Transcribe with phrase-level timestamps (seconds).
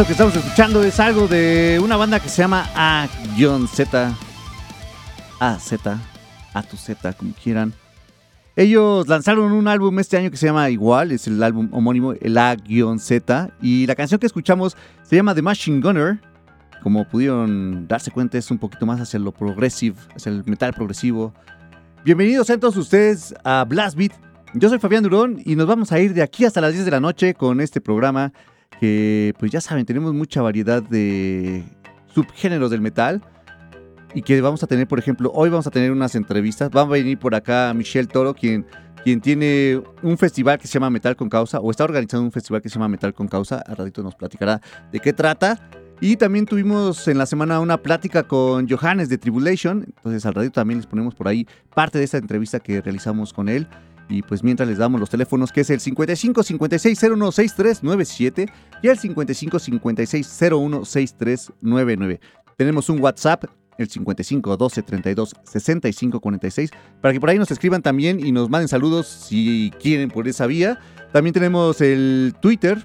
[0.00, 4.16] Eso que estamos escuchando es algo de una banda que se llama A-Z.
[5.38, 5.98] A-Z.
[6.54, 7.74] A tu Z, como quieran.
[8.56, 12.38] Ellos lanzaron un álbum este año que se llama igual, es el álbum homónimo, el
[12.38, 13.50] A-Z.
[13.60, 16.18] Y la canción que escuchamos se llama The Machine Gunner.
[16.82, 21.34] Como pudieron darse cuenta, es un poquito más hacia lo progressive, hacia el metal progresivo.
[22.06, 24.12] Bienvenidos a todos ustedes a Blast Beat.
[24.54, 26.90] Yo soy Fabián Durón y nos vamos a ir de aquí hasta las 10 de
[26.90, 28.32] la noche con este programa
[28.80, 31.62] que pues ya saben, tenemos mucha variedad de
[32.14, 33.22] subgéneros del metal
[34.14, 36.84] y que vamos a tener, por ejemplo, hoy vamos a tener unas entrevistas, va a
[36.86, 38.66] venir por acá Michelle Toro, quien,
[39.04, 42.62] quien tiene un festival que se llama Metal con Causa, o está organizando un festival
[42.62, 44.60] que se llama Metal con Causa, al ratito nos platicará
[44.90, 45.60] de qué trata.
[46.02, 50.52] Y también tuvimos en la semana una plática con Johannes de Tribulation, entonces al ratito
[50.52, 53.68] también les ponemos por ahí parte de esta entrevista que realizamos con él.
[54.10, 58.52] Y pues mientras les damos los teléfonos, que es el 55 56 01 6397
[58.82, 62.20] y el 55 56 01 6399.
[62.56, 63.44] Tenemos un WhatsApp,
[63.78, 66.70] el 55 12 32 65 46,
[67.00, 70.46] para que por ahí nos escriban también y nos manden saludos si quieren por esa
[70.46, 70.80] vía.
[71.12, 72.84] También tenemos el Twitter,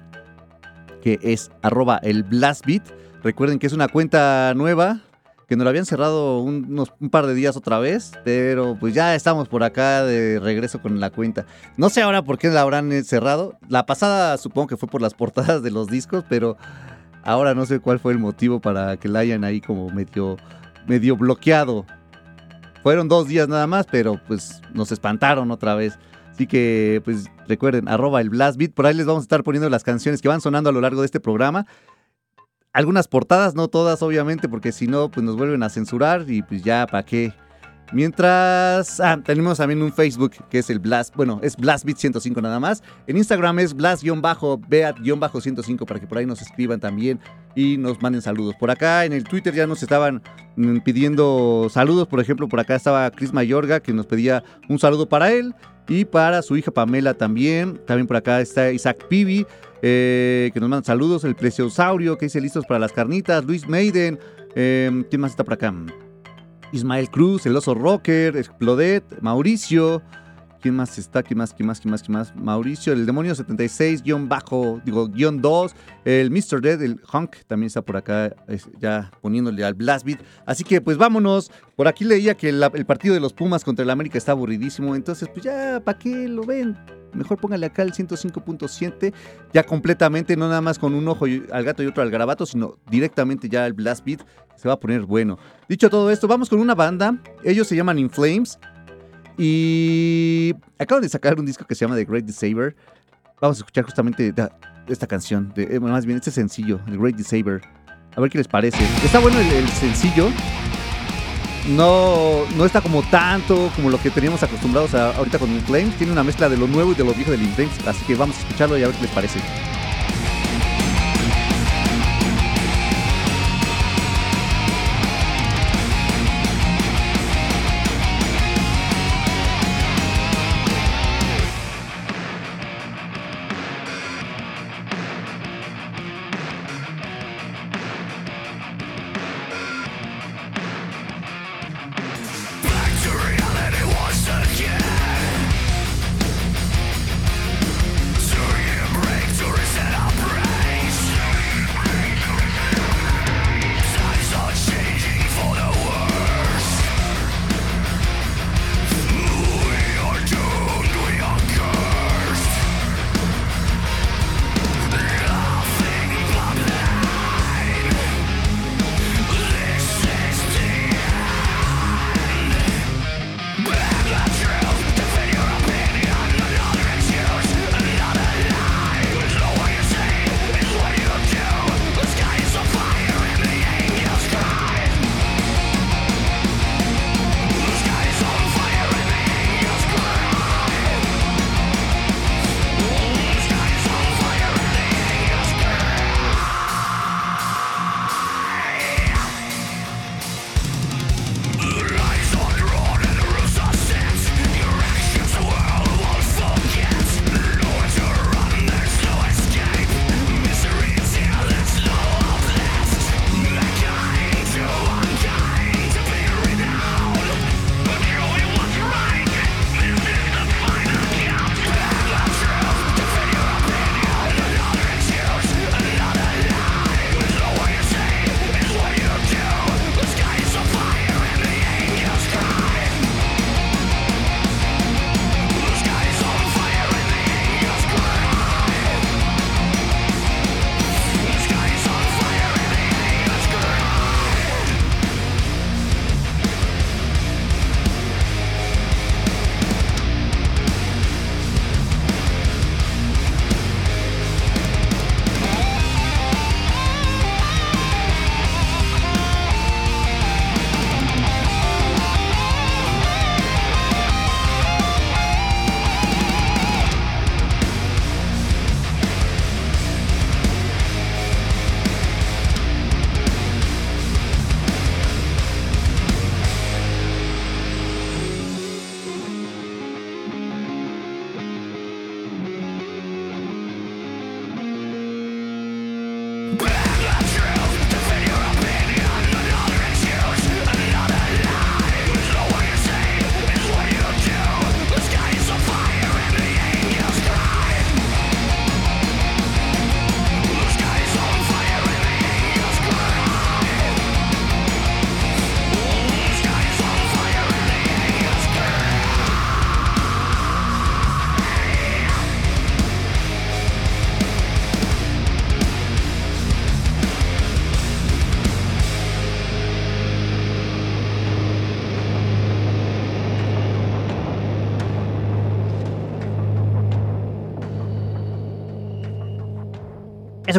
[1.02, 2.88] que es arroba el blastbeat.
[3.24, 5.00] Recuerden que es una cuenta nueva,
[5.46, 9.14] que nos la habían cerrado unos, un par de días otra vez, pero pues ya
[9.14, 11.46] estamos por acá de regreso con la cuenta.
[11.76, 13.56] No sé ahora por qué la habrán cerrado.
[13.68, 16.56] La pasada supongo que fue por las portadas de los discos, pero
[17.22, 20.36] ahora no sé cuál fue el motivo para que la hayan ahí como medio,
[20.86, 21.86] medio bloqueado.
[22.82, 25.98] Fueron dos días nada más, pero pues nos espantaron otra vez.
[26.32, 28.72] Así que, pues recuerden, arroba el Blast Beat.
[28.72, 31.00] Por ahí les vamos a estar poniendo las canciones que van sonando a lo largo
[31.00, 31.66] de este programa.
[32.76, 36.62] Algunas portadas, no todas, obviamente, porque si no, pues nos vuelven a censurar y pues
[36.62, 37.32] ya, ¿para qué?
[37.90, 42.82] Mientras, ah, tenemos también un Facebook que es el Blast, bueno, es BlastBeat105 nada más.
[43.06, 47.18] En Instagram es Blast-Beat-105 para que por ahí nos escriban también
[47.54, 48.54] y nos manden saludos.
[48.60, 50.22] Por acá en el Twitter ya nos estaban
[50.56, 55.08] mm, pidiendo saludos, por ejemplo, por acá estaba Chris Mayorga que nos pedía un saludo
[55.08, 55.54] para él
[55.88, 57.80] y para su hija Pamela también.
[57.86, 59.46] También por acá está Isaac Pibi,
[59.82, 61.24] eh, que nos manda saludos.
[61.24, 63.44] El Preciosaurio, que dice listos para las carnitas.
[63.44, 64.18] Luis Maiden.
[64.54, 65.74] Eh, ¿Quién más está por acá?
[66.72, 70.02] Ismael Cruz, el oso rocker, Explodet, Mauricio.
[70.60, 71.22] ¿Quién más está?
[71.22, 71.54] ¿Quién más?
[71.54, 71.80] ¿Quién más?
[71.80, 72.02] ¿Quién más?
[72.02, 72.34] ¿Quién más?
[72.34, 75.74] Mauricio, el demonio 76, guion bajo, digo, guion 2.
[76.04, 76.60] El Mr.
[76.60, 78.34] Dead, el Hunk, también está por acá,
[78.80, 80.20] ya poniéndole al Blast Beat.
[80.44, 81.52] Así que, pues vámonos.
[81.76, 84.96] Por aquí leía que el, partido de los Pumas contra el América está aburridísimo.
[84.96, 86.76] Entonces, pues ya, ¿para qué lo ven?
[87.16, 89.12] Mejor póngale acá el 105.7,
[89.52, 92.76] ya completamente, no nada más con un ojo al gato y otro al garabato, sino
[92.90, 94.20] directamente ya el Blast Beat.
[94.56, 95.38] Se va a poner bueno.
[95.68, 97.18] Dicho todo esto, vamos con una banda.
[97.44, 98.58] Ellos se llaman In Flames.
[99.38, 102.74] Y acaban de sacar un disco que se llama The Great Disaber.
[103.40, 104.32] Vamos a escuchar justamente
[104.88, 107.60] esta canción, de, eh, más bien este sencillo, The Great Disaber.
[108.16, 108.82] A ver qué les parece.
[109.04, 110.28] Está bueno el, sencillo.
[111.68, 115.96] No, no está como tanto como lo que teníamos acostumbrados ahorita con Flames.
[115.96, 117.86] Tiene una mezcla de lo nuevo y de lo viejo del Flames.
[117.86, 119.40] Así que vamos a escucharlo y a ver qué les parece.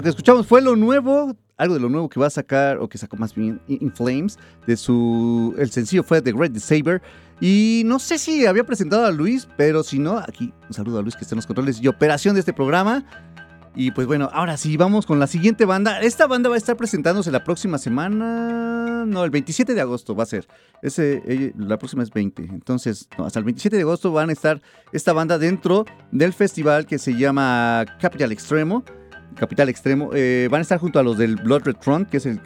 [0.10, 3.18] Escuchamos fue lo nuevo, algo de lo nuevo que va a sacar, o que sacó
[3.18, 5.56] más bien In Flames, de su.
[5.58, 7.02] El sencillo fue The Great Saber.
[7.40, 11.02] Y no sé si había presentado a Luis, pero si no, aquí un saludo a
[11.02, 13.06] Luis que está en los controles y operación de este programa.
[13.80, 16.02] Y pues bueno, ahora sí, vamos con la siguiente banda.
[16.02, 19.06] Esta banda va a estar presentándose la próxima semana.
[19.06, 20.48] No, el 27 de agosto va a ser.
[20.82, 22.42] Ese, la próxima es 20.
[22.42, 26.98] Entonces, hasta el 27 de agosto van a estar esta banda dentro del festival que
[26.98, 28.84] se llama Capital Extremo.
[29.36, 30.12] Capital Extremo.
[30.14, 32.42] Eh, van a estar junto a los del Blood Red Front, que es el,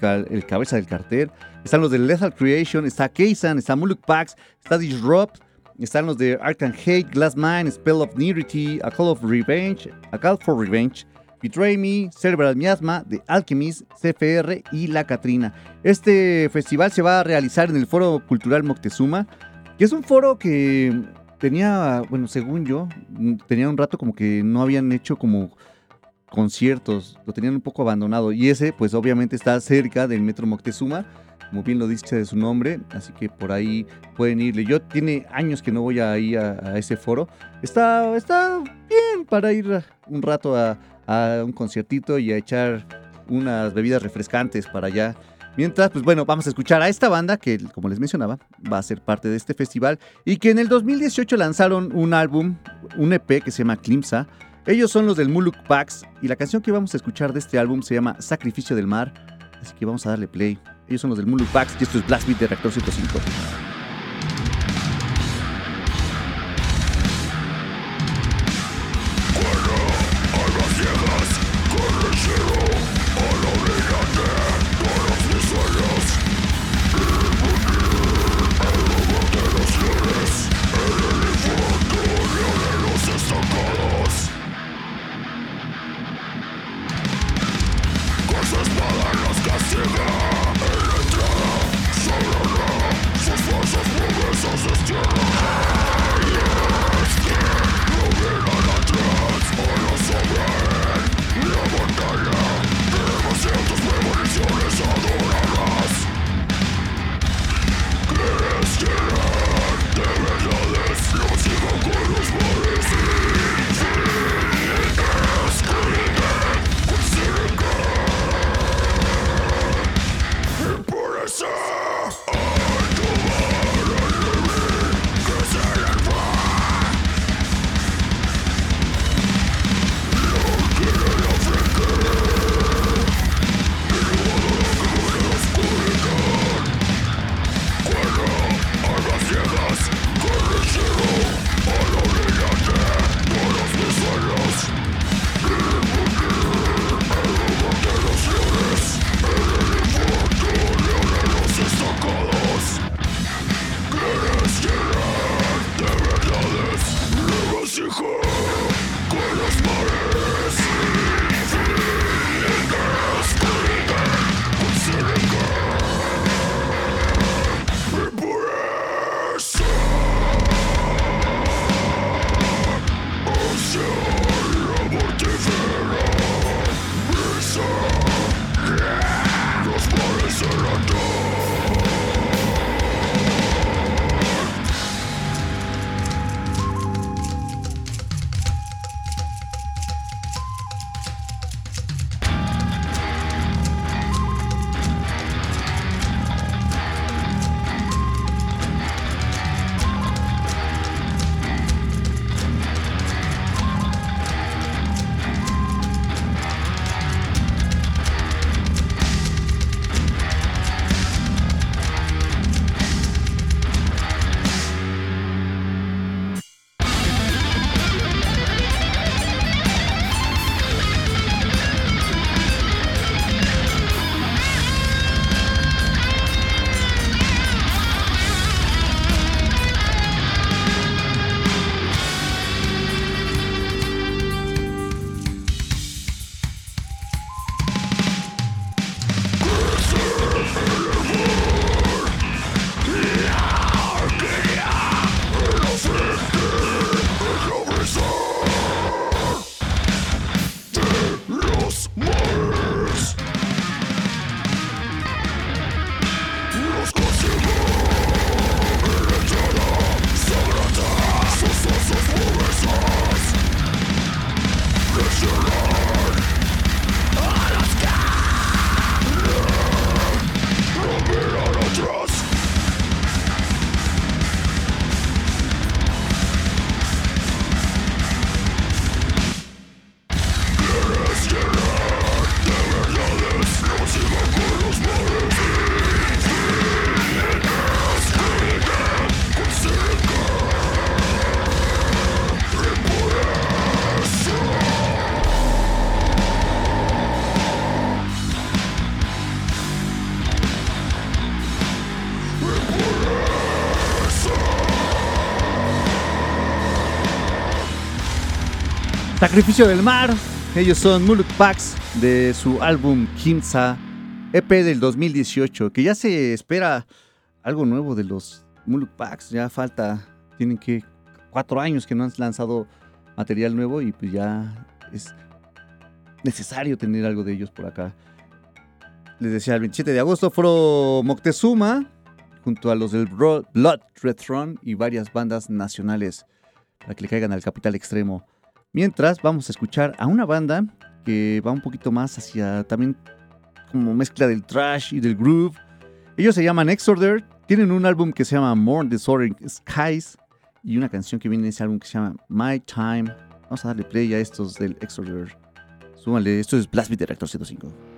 [0.45, 1.31] cabeza del cartel.
[1.63, 5.41] Están los de Lethal Creation, está Keisan, está Muluk Pax, está Disrupt.
[5.79, 10.17] Están los de Arkham Hate, Glass Mine, Spell of Nirity, A Call of Revenge, A
[10.19, 11.07] Call for Revenge,
[11.41, 15.55] Betray Me, Cerebral Miasma, The Alchemist, CFR y La Catrina.
[15.83, 19.27] Este festival se va a realizar en el Foro Cultural Moctezuma,
[19.77, 20.93] que es un foro que
[21.39, 22.88] tenía, bueno, según yo,
[23.47, 25.57] tenía un rato como que no habían hecho como
[26.31, 28.31] conciertos, lo tenían un poco abandonado.
[28.31, 31.05] Y ese, pues obviamente está cerca del Metro Moctezuma,
[31.50, 33.85] como bien lo dice de su nombre, así que por ahí
[34.15, 34.63] pueden irle.
[34.63, 37.27] Yo tiene años que no voy a ir a, ese foro.
[37.61, 42.88] Está, está bien para ir un rato a, a un conciertito y a echar
[43.27, 45.15] unas bebidas refrescantes para allá.
[45.57, 48.39] Mientras, pues bueno, vamos a escuchar a esta banda que, como les mencionaba,
[48.71, 52.55] va a ser parte de este festival y que en el 2018 lanzaron un álbum,
[52.95, 54.29] un EP que se llama Klimsa.
[54.68, 57.58] Ellos son los del Muluk Pax y la canción que vamos a escuchar de este
[57.58, 59.12] álbum se llama Sacrificio del Mar.
[59.60, 60.60] Así que vamos a darle play.
[60.88, 63.70] Ellos son los del Muluk Pax y esto es Blast Beat de Reactor 105.
[309.41, 310.13] Sacrificio del Mar.
[310.55, 313.75] Ellos son Muluk Pax de su álbum Kimsa,
[314.33, 316.86] EP del 2018, que ya se espera
[317.41, 319.31] algo nuevo de los Muluk Pax.
[319.31, 320.07] Ya falta,
[320.38, 320.83] tienen que
[321.31, 322.67] cuatro años que no han lanzado
[323.17, 325.12] material nuevo y pues ya es
[326.24, 327.95] necesario tener algo de ellos por acá.
[329.17, 331.89] Les decía, el 27 de agosto fueron Moctezuma
[332.43, 336.27] junto a los del Blood Red Throne y varias bandas nacionales
[336.77, 338.24] para que le caigan al capital extremo.
[338.73, 340.65] Mientras vamos a escuchar a una banda
[341.03, 342.95] que va un poquito más hacia también
[343.69, 345.57] como mezcla del trash y del groove.
[346.15, 350.17] Ellos se llaman Exorder, tienen un álbum que se llama More Disordered Skies
[350.63, 353.13] y una canción que viene en ese álbum que se llama My Time.
[353.43, 355.36] Vamos a darle play a estos del Exorder.
[355.95, 357.90] Súmale, esto es Blast Beat Director 105.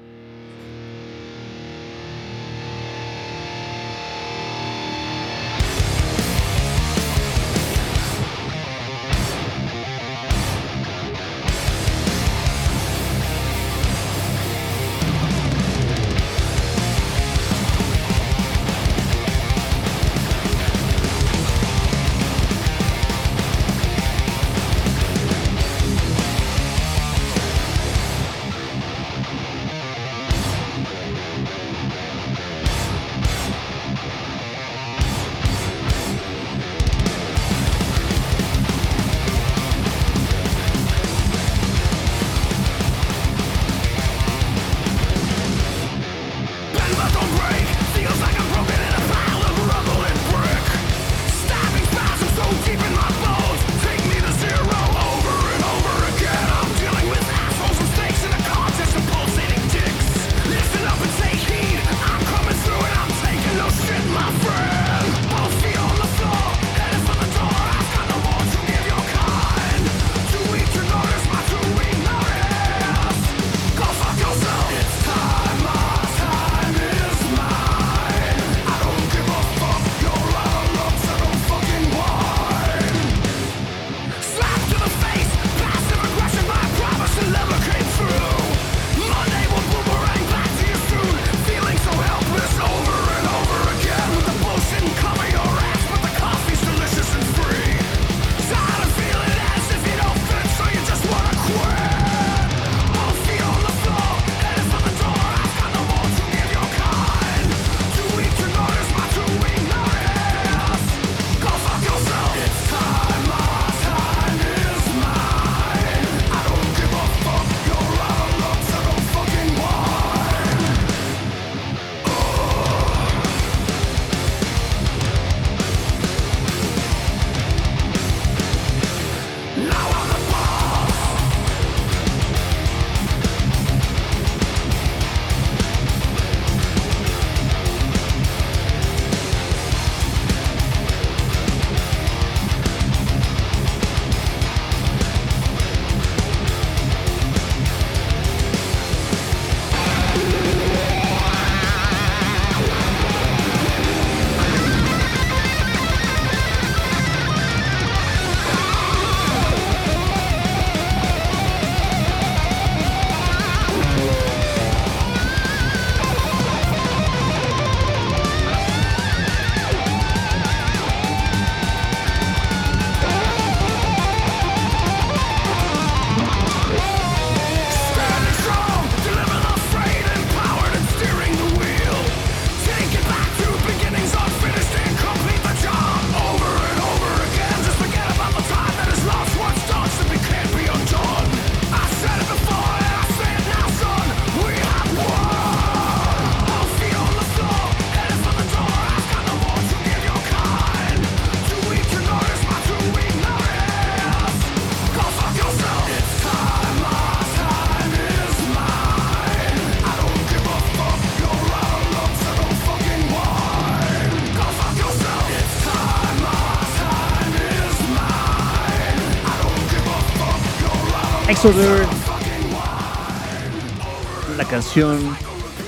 [224.38, 224.98] La canción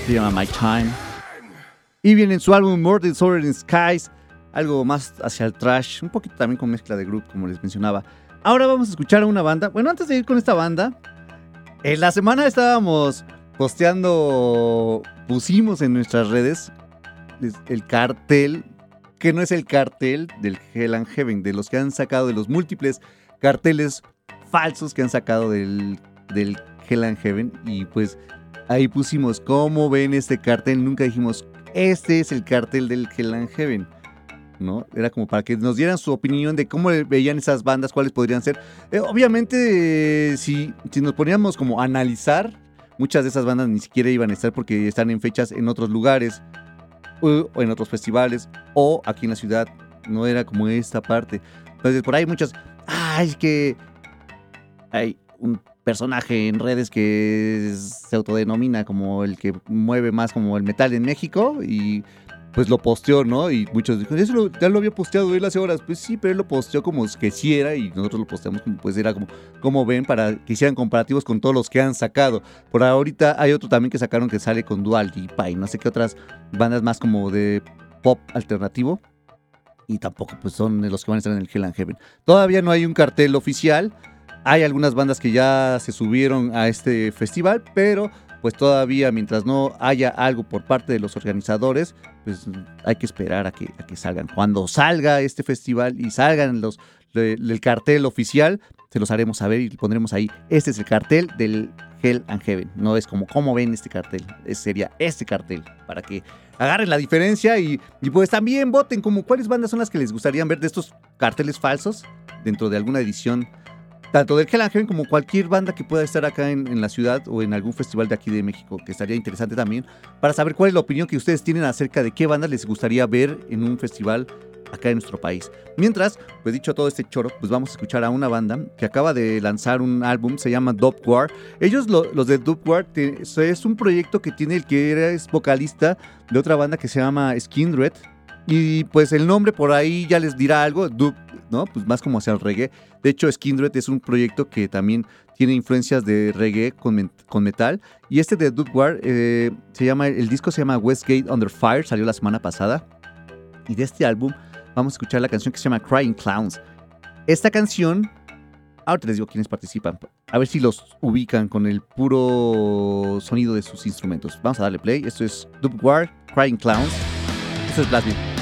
[0.05, 0.89] se llama My Time.
[2.01, 4.09] Y viene en su álbum More Disorder in Skies,
[4.53, 8.05] algo más hacia el trash, un poquito también con mezcla de group, como les mencionaba.
[8.43, 9.67] Ahora vamos a escuchar a una banda.
[9.67, 10.97] Bueno, antes de ir con esta banda,
[11.83, 13.25] en la semana estábamos
[13.57, 16.71] posteando, pusimos en nuestras redes
[17.67, 18.63] el cartel,
[19.19, 22.33] que no es el cartel del Hell and Heaven, de los que han sacado de
[22.33, 23.01] los múltiples
[23.41, 24.03] carteles
[24.49, 25.99] falsos que han sacado del,
[26.33, 27.51] del Hell and Heaven.
[27.65, 28.17] Y pues
[28.67, 30.83] ahí pusimos cómo ven este cartel.
[30.83, 33.87] Nunca dijimos, este es el cartel del Hell and Heaven.
[34.59, 34.87] ¿no?
[34.95, 38.41] Era como para que nos dieran su opinión de cómo veían esas bandas, cuáles podrían
[38.41, 38.59] ser.
[38.91, 42.57] Eh, obviamente, si, si nos poníamos como a analizar,
[42.97, 45.89] muchas de esas bandas ni siquiera iban a estar porque están en fechas en otros
[45.89, 46.41] lugares
[47.21, 49.67] o en otros festivales o aquí en la ciudad.
[50.07, 51.41] No era como esta parte.
[51.71, 52.53] Entonces, por ahí muchas.
[52.87, 53.75] ¡Ay, es que
[54.95, 60.63] hay un personaje en redes que se autodenomina como el que mueve más como el
[60.63, 62.03] metal en México y
[62.53, 63.51] pues lo posteó, ¿no?
[63.51, 65.81] Y muchos dijeron, eso ya lo había posteado él hace horas.
[65.85, 68.77] Pues sí, pero él lo posteó como que sí era y nosotros lo posteamos como
[68.77, 69.27] pues era como,
[69.59, 72.41] como ven, para que hicieran comparativos con todos los que han sacado.
[72.71, 75.77] Por ahorita hay otro también que sacaron que sale con Dual Lipa y no sé
[75.77, 76.15] qué otras
[76.53, 77.61] bandas más como de
[78.01, 79.01] pop alternativo.
[79.87, 81.97] Y tampoco pues son los que van a estar en el Hell and Heaven.
[82.23, 83.93] Todavía no hay un cartel oficial.
[84.47, 88.11] Hay algunas bandas que ya se subieron a este festival, pero
[88.43, 92.45] pues todavía mientras no haya algo por parte de los organizadores, pues
[92.83, 94.27] hay que esperar a que, salgan.
[94.27, 96.79] Cuando salga este festival y salgan los
[97.15, 100.29] el cartel oficial, se los haremos saber y pondremos ahí.
[100.49, 101.71] Este es el cartel del
[102.03, 102.69] Hell and Heaven.
[102.75, 104.23] No es como cómo ven este cartel.
[104.53, 106.21] sería este cartel para que
[106.59, 110.11] agarren la diferencia y, y, pues también voten como cuáles bandas son las que les
[110.11, 112.05] gustaría ver de estos carteles falsos
[112.43, 113.47] dentro de alguna edición
[114.11, 117.53] tanto del Hell como cualquier banda que pueda estar acá en, la ciudad o en
[117.53, 119.85] algún festival de aquí de México, que estaría interesante también,
[120.19, 123.05] para saber cuál es la opinión que ustedes tienen acerca de qué bandas les gustaría
[123.07, 124.27] ver en un festival
[124.71, 125.51] acá en nuestro país.
[125.77, 129.13] Mientras, pues dicho todo este choro, pues vamos a escuchar a una banda que acaba
[129.13, 131.31] de lanzar un álbum, se llama Dope War.
[131.59, 135.97] Ellos, los de Dope War, es un proyecto que tiene el que era, es vocalista
[136.31, 137.93] de otra banda que se llama Skindred.
[138.47, 141.17] Y pues el nombre por ahí ya les dirá algo, Dope,
[141.49, 141.65] ¿no?
[141.65, 142.71] Pues más como hacia el reggae.
[143.01, 145.05] De hecho, Skindred es un proyecto que también
[145.35, 147.09] tiene influencias de reggae con,
[147.43, 147.81] metal.
[148.09, 151.85] Y este de Duke War eh, se llama, el disco se llama Westgate Under Fire,
[151.85, 152.87] salió la semana pasada.
[153.67, 154.31] Y de este álbum
[154.75, 156.61] vamos a escuchar la canción que se llama Crying Clowns.
[157.25, 158.09] Esta canción,
[158.85, 159.97] ahora les digo quiénes participan,
[160.31, 164.39] a ver si los ubican con el puro sonido de sus instrumentos.
[164.43, 165.03] Vamos a darle play.
[165.05, 166.93] Esto es Duke War, Crying Clowns.
[167.69, 168.34] Esto es Blast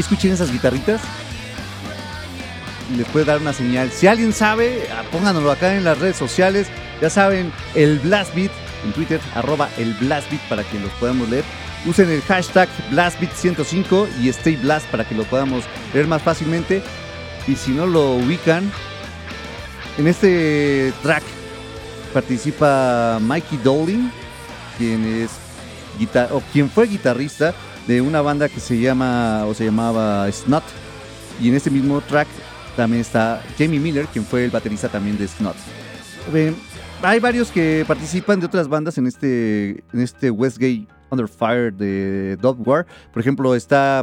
[0.00, 1.00] escuchen esas guitarritas.
[2.96, 3.90] les puede dar una señal.
[3.90, 6.68] Si alguien sabe, ah, pónganoslo acá en las redes sociales.
[7.00, 8.52] Ya saben, el Blast Beat
[8.84, 11.44] en Twitter, arroba el Blast Beat para que los podamos leer.
[11.86, 16.82] Usen el hashtag BlastBeat105 y Stay Blast para que lo podamos leer más fácilmente.
[17.46, 18.70] Y si no lo ubican,
[19.98, 21.22] en este track
[22.12, 24.10] participa Mikey Doling,
[24.78, 25.30] quien es
[26.32, 27.54] o quien fue guitarrista
[27.86, 30.64] de una banda que se llama o se llamaba Snot.
[31.40, 32.28] Y en este mismo track
[32.76, 35.56] también está Jamie Miller, quien fue el baterista también de Snot.
[37.02, 42.36] hay varios que participan de otras bandas en este, en este Westgate Under Fire de
[42.40, 42.86] Dog War.
[43.12, 44.02] Por ejemplo, está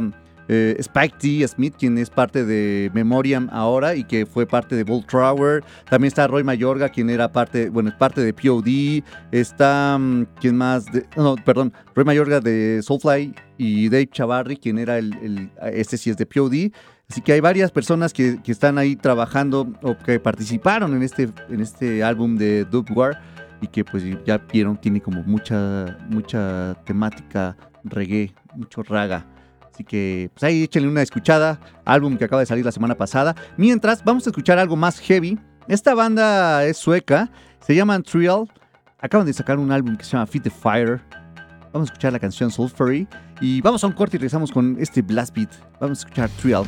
[0.54, 1.48] eh, Spike T.
[1.48, 5.64] Smith, quien es parte de Memoriam ahora y que fue parte de Bolt Trower.
[5.88, 9.02] También está Roy Mayorga, quien era parte, bueno, es parte de POD.
[9.30, 10.84] Está, mm, ¿quién más?
[11.16, 16.18] no, perdón, Roy Mayorga de Soulfly y Dave Chavarri, quien era el, este sí es
[16.18, 16.70] de POD.
[17.08, 21.60] Así que hay varias personas que, están ahí trabajando o que participaron en este, en
[21.60, 23.18] este álbum de Dub War
[23.62, 29.24] y que pues ya vieron, tiene como mucha, mucha temática reggae, mucho raga.
[29.72, 33.34] Así que pues ahí échenle una escuchada, álbum que acaba de salir la semana pasada.
[33.56, 35.38] Mientras, vamos a escuchar algo más heavy.
[35.66, 37.30] Esta banda es sueca,
[37.60, 38.44] se llaman Trial.
[38.98, 41.00] Acaban de sacar un álbum que se llama Feed the Fire.
[41.72, 43.08] Vamos a escuchar la canción Sulfury.
[43.40, 45.50] Y vamos a un corte y regresamos con este blast beat.
[45.80, 46.64] Vamos a escuchar Trial.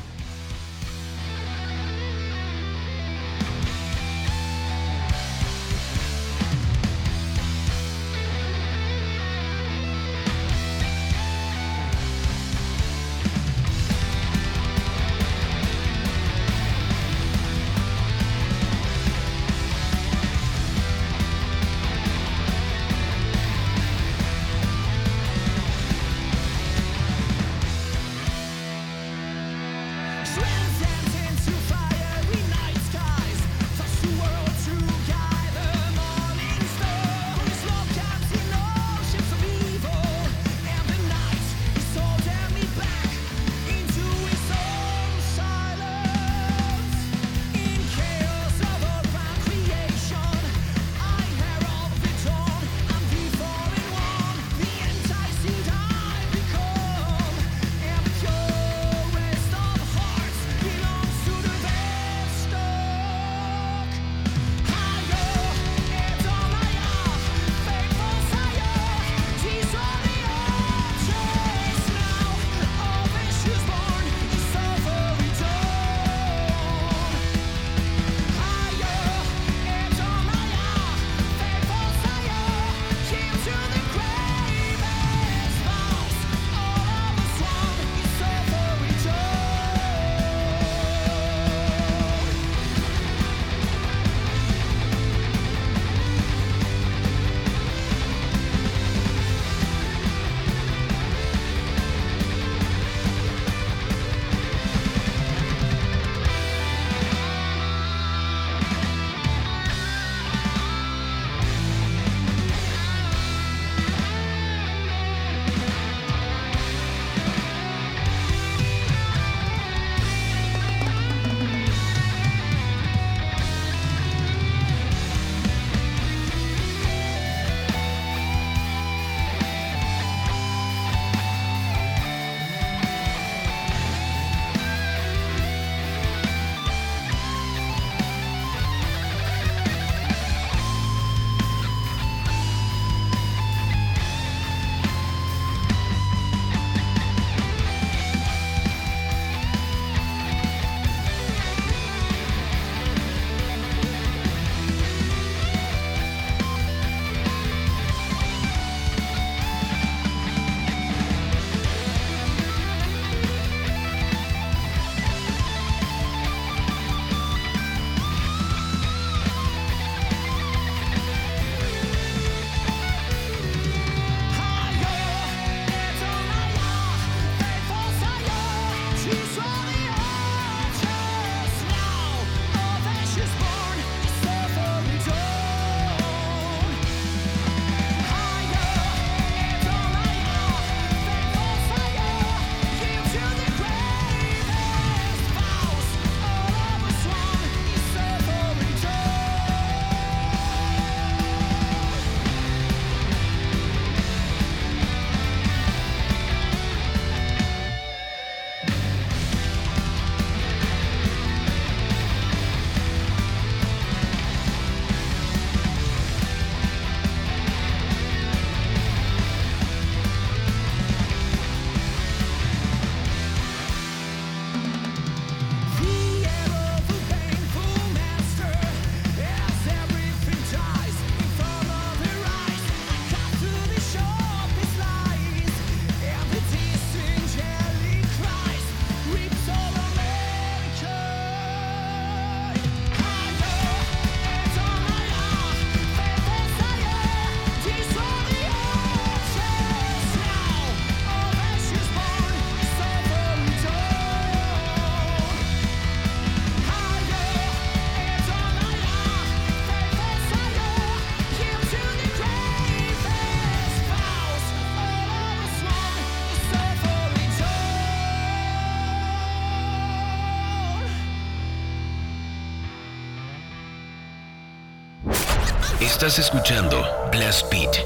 [276.07, 277.77] Estás escuchando Blast Beat.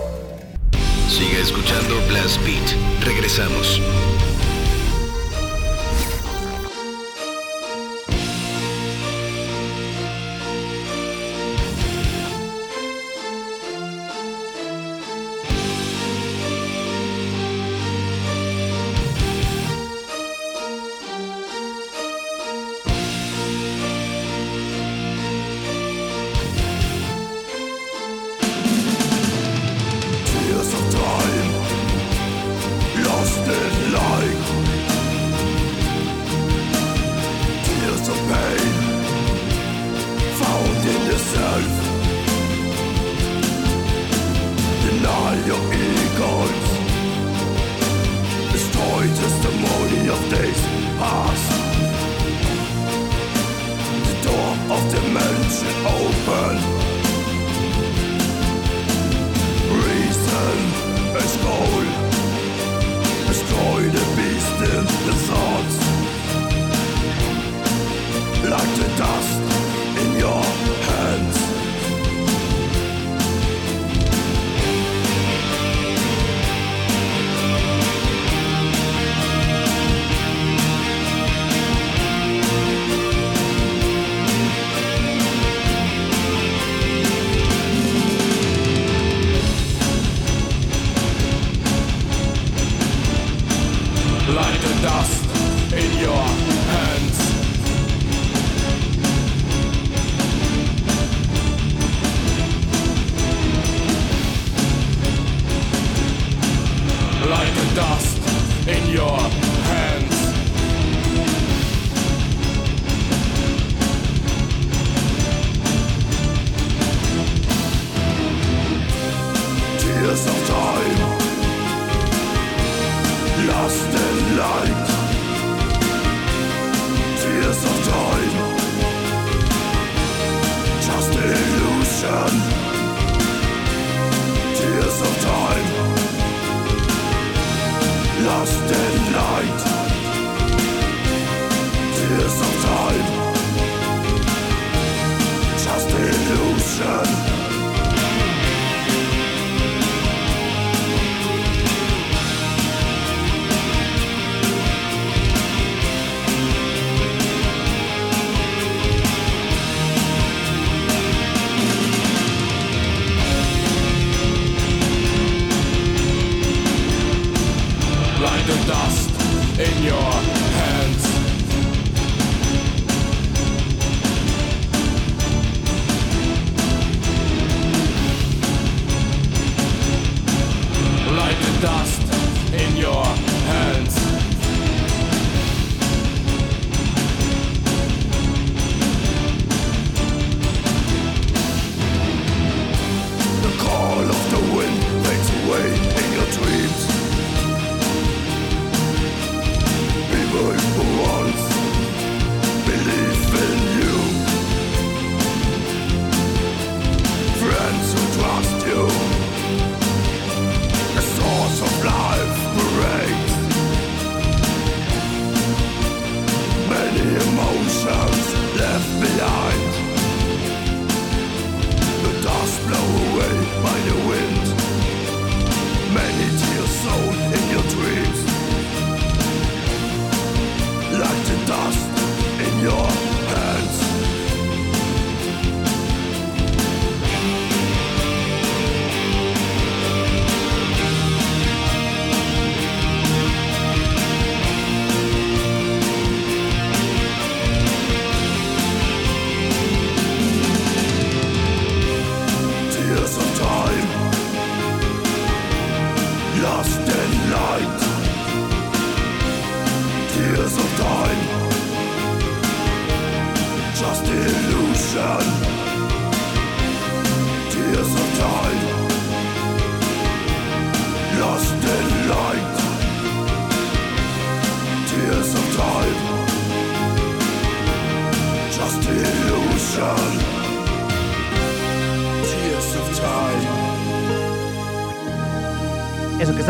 [1.08, 3.04] Sigue escuchando Blast Beat.
[3.04, 3.80] Regresamos.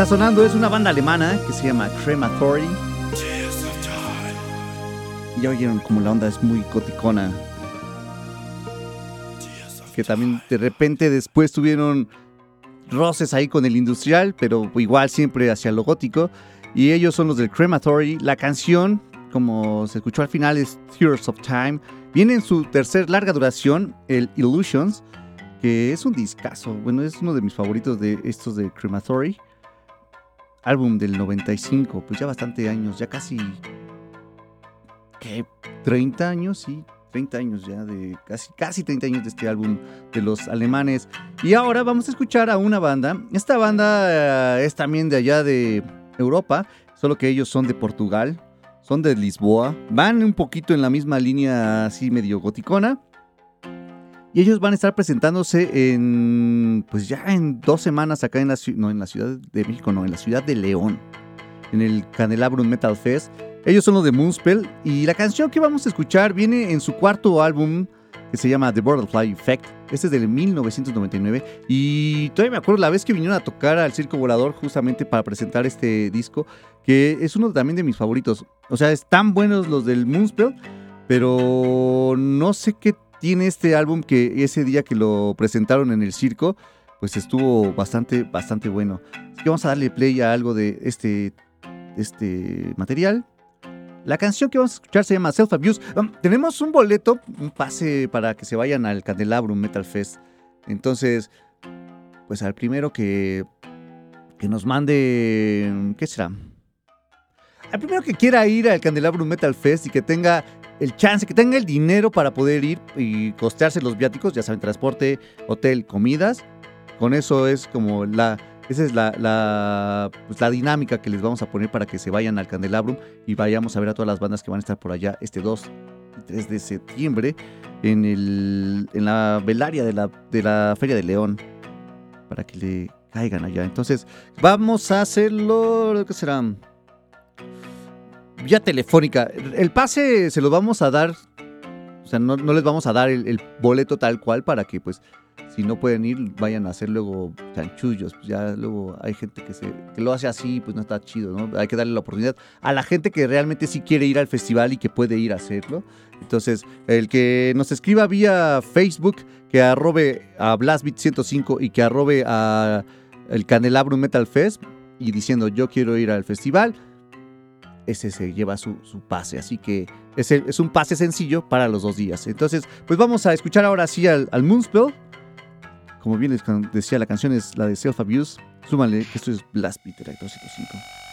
[0.09, 2.67] Sonando es una banda alemana que se llama Crematory.
[5.39, 7.31] Ya oyeron como la onda es muy goticona.
[9.95, 12.07] Que también de repente después tuvieron
[12.89, 16.31] roces ahí con el industrial, pero igual siempre hacia lo gótico.
[16.73, 18.17] Y ellos son los del Crematory.
[18.19, 18.99] La canción,
[19.31, 21.79] como se escuchó al final, es Tears of Time.
[22.15, 25.03] Viene en su tercer larga duración, el Illusions,
[25.61, 26.73] que es un discazo.
[26.73, 29.37] Bueno, es uno de mis favoritos de estos de Crematory.
[30.63, 33.37] Álbum del 95, pues ya bastante años, ya casi.
[35.19, 35.45] ¿Qué?
[35.85, 36.59] ¿30 años?
[36.59, 39.77] Sí, 30 años ya, de casi, casi 30 años de este álbum
[40.11, 41.07] de los alemanes.
[41.43, 43.21] Y ahora vamos a escuchar a una banda.
[43.33, 45.83] Esta banda eh, es también de allá de
[46.17, 48.41] Europa, solo que ellos son de Portugal,
[48.81, 49.75] son de Lisboa.
[49.89, 52.99] Van un poquito en la misma línea así medio goticona.
[54.33, 58.55] Y ellos van a estar presentándose en, pues ya en dos semanas acá en la,
[58.75, 60.99] no, en la Ciudad de México, no, en la Ciudad de León,
[61.71, 63.31] en el Candelabrum Metal Fest.
[63.65, 66.93] Ellos son los de Moonspell y la canción que vamos a escuchar viene en su
[66.93, 67.87] cuarto álbum
[68.31, 69.65] que se llama The Butterfly Effect.
[69.91, 73.91] Este es del 1999 y todavía me acuerdo la vez que vinieron a tocar al
[73.93, 76.45] Circo Volador justamente para presentar este disco,
[76.83, 78.45] que es uno también de mis favoritos.
[78.69, 80.55] O sea, están buenos los del Moonspell,
[81.07, 86.13] pero no sé qué tiene este álbum que ese día que lo presentaron en el
[86.13, 86.55] circo,
[86.99, 89.01] pues estuvo bastante, bastante bueno.
[89.13, 91.33] Así que vamos a darle play a algo de este,
[91.97, 93.25] este material.
[94.05, 95.81] La canción que vamos a escuchar se llama Self Abuse.
[95.95, 100.17] Um, tenemos un boleto, un pase para que se vayan al Candelabrum Metal Fest.
[100.67, 101.29] Entonces,
[102.27, 103.43] pues al primero que,
[104.37, 106.31] que nos mande, ¿qué será?
[107.71, 110.43] Al primero que quiera ir al Candelabrum Metal Fest y que tenga
[110.79, 114.59] el chance, que tenga el dinero para poder ir y costearse los viáticos, ya saben,
[114.59, 116.43] transporte, hotel, comidas.
[116.97, 118.37] Con eso es como la,
[118.69, 122.11] esa es la, la, pues, la, dinámica que les vamos a poner para que se
[122.11, 124.77] vayan al Candelabrum y vayamos a ver a todas las bandas que van a estar
[124.77, 125.63] por allá este 2
[126.19, 127.35] y 3 de septiembre
[127.83, 131.37] en, el, en la velaria de la, de la Feria de León
[132.27, 133.63] para que le caigan allá.
[133.63, 134.05] Entonces,
[134.41, 136.43] vamos a hacerlo, ¿qué será?
[138.43, 139.29] Vía telefónica.
[139.55, 141.11] El pase se lo vamos a dar,
[142.03, 145.01] o sea, no, no les vamos a dar el, boleto tal cual para que pues
[145.55, 148.13] si no pueden ir, vayan a hacer luego chanchullos.
[148.13, 151.33] Pues ya luego hay gente que, se, que lo hace así, pues no está chido,
[151.33, 151.57] ¿no?
[151.57, 154.73] Hay que darle la oportunidad a la gente que realmente sí quiere ir al festival
[154.73, 155.83] y que puede ir a hacerlo.
[156.21, 159.17] Entonces, el que nos escriba vía Facebook,
[159.49, 162.85] que arrobe a Blastbeat105 y que arrobe a
[163.29, 164.61] el Candelabrum Metal Fest
[164.99, 166.75] y diciendo yo quiero ir al festival,
[167.89, 169.39] ese se lleva su, su pase.
[169.39, 172.27] Así que es, el, es, un pase sencillo para los dos días.
[172.27, 174.93] Entonces, pues vamos a escuchar ahora sí al, al Moonspell.
[176.01, 178.39] Como bien les decía, la canción es la de Self Abuse.
[178.69, 181.08] Súmale que esto es Blast de 205.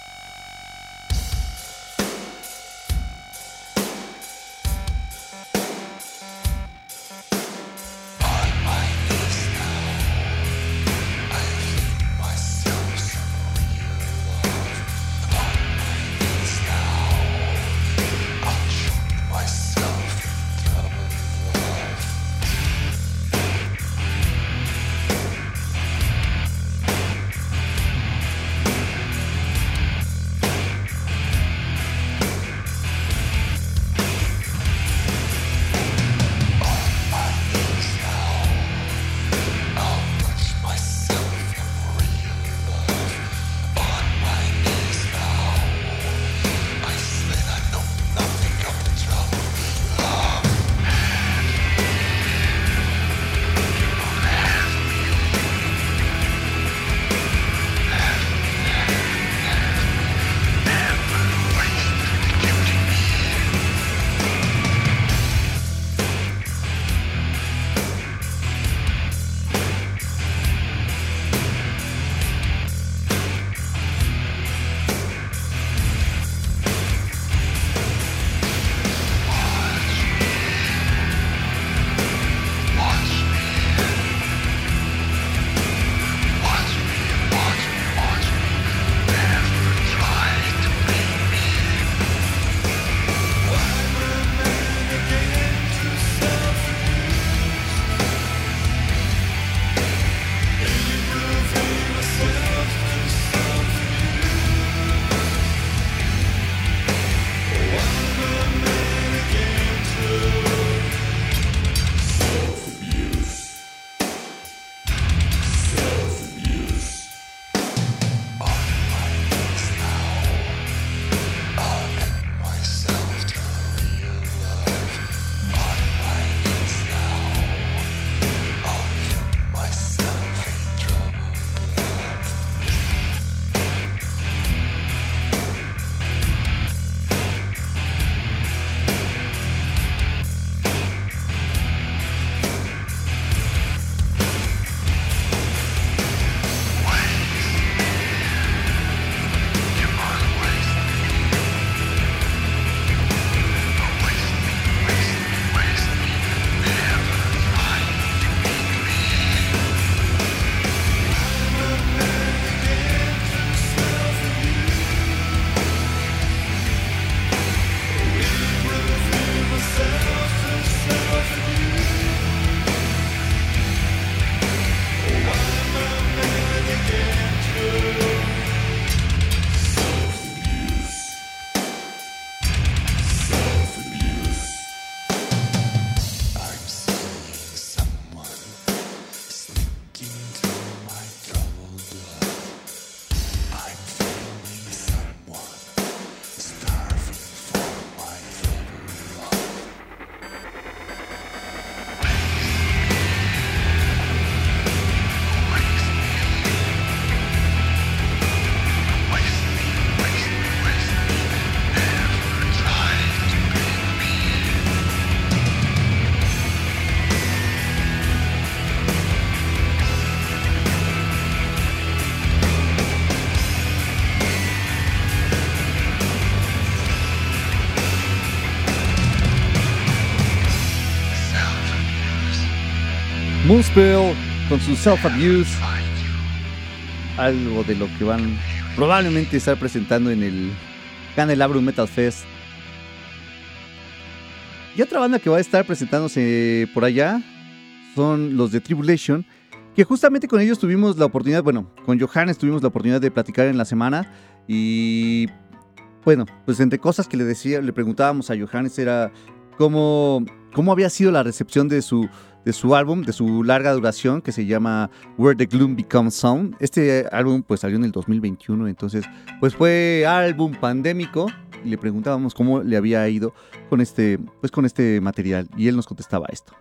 [233.56, 234.14] Moonspell
[234.50, 235.58] con su self-abuse.
[237.16, 238.36] Algo de lo que van
[238.74, 240.50] probablemente estar presentando en el
[241.14, 242.26] Candelabrum Metal Fest.
[244.76, 247.22] Y otra banda que va a estar presentándose por allá
[247.94, 249.24] son los de Tribulation,
[249.74, 253.46] que justamente con ellos tuvimos la oportunidad, bueno, con Johannes tuvimos la oportunidad de platicar
[253.46, 254.12] en la semana
[254.46, 255.28] y
[256.04, 259.10] bueno, pues entre cosas que le decía, le preguntábamos a Johannes era
[259.56, 262.06] cómo, cómo había sido la recepción de su,
[262.46, 264.88] de su álbum, de su larga duración, que se llama
[265.18, 266.54] Where the Gloom Becomes Sound.
[266.60, 269.04] Este álbum pues salió en el 2021, entonces
[269.40, 271.26] pues fue álbum pandémico
[271.64, 273.34] y le preguntábamos cómo le había ido
[273.68, 276.52] con este, pues con este material y él nos contestaba esto.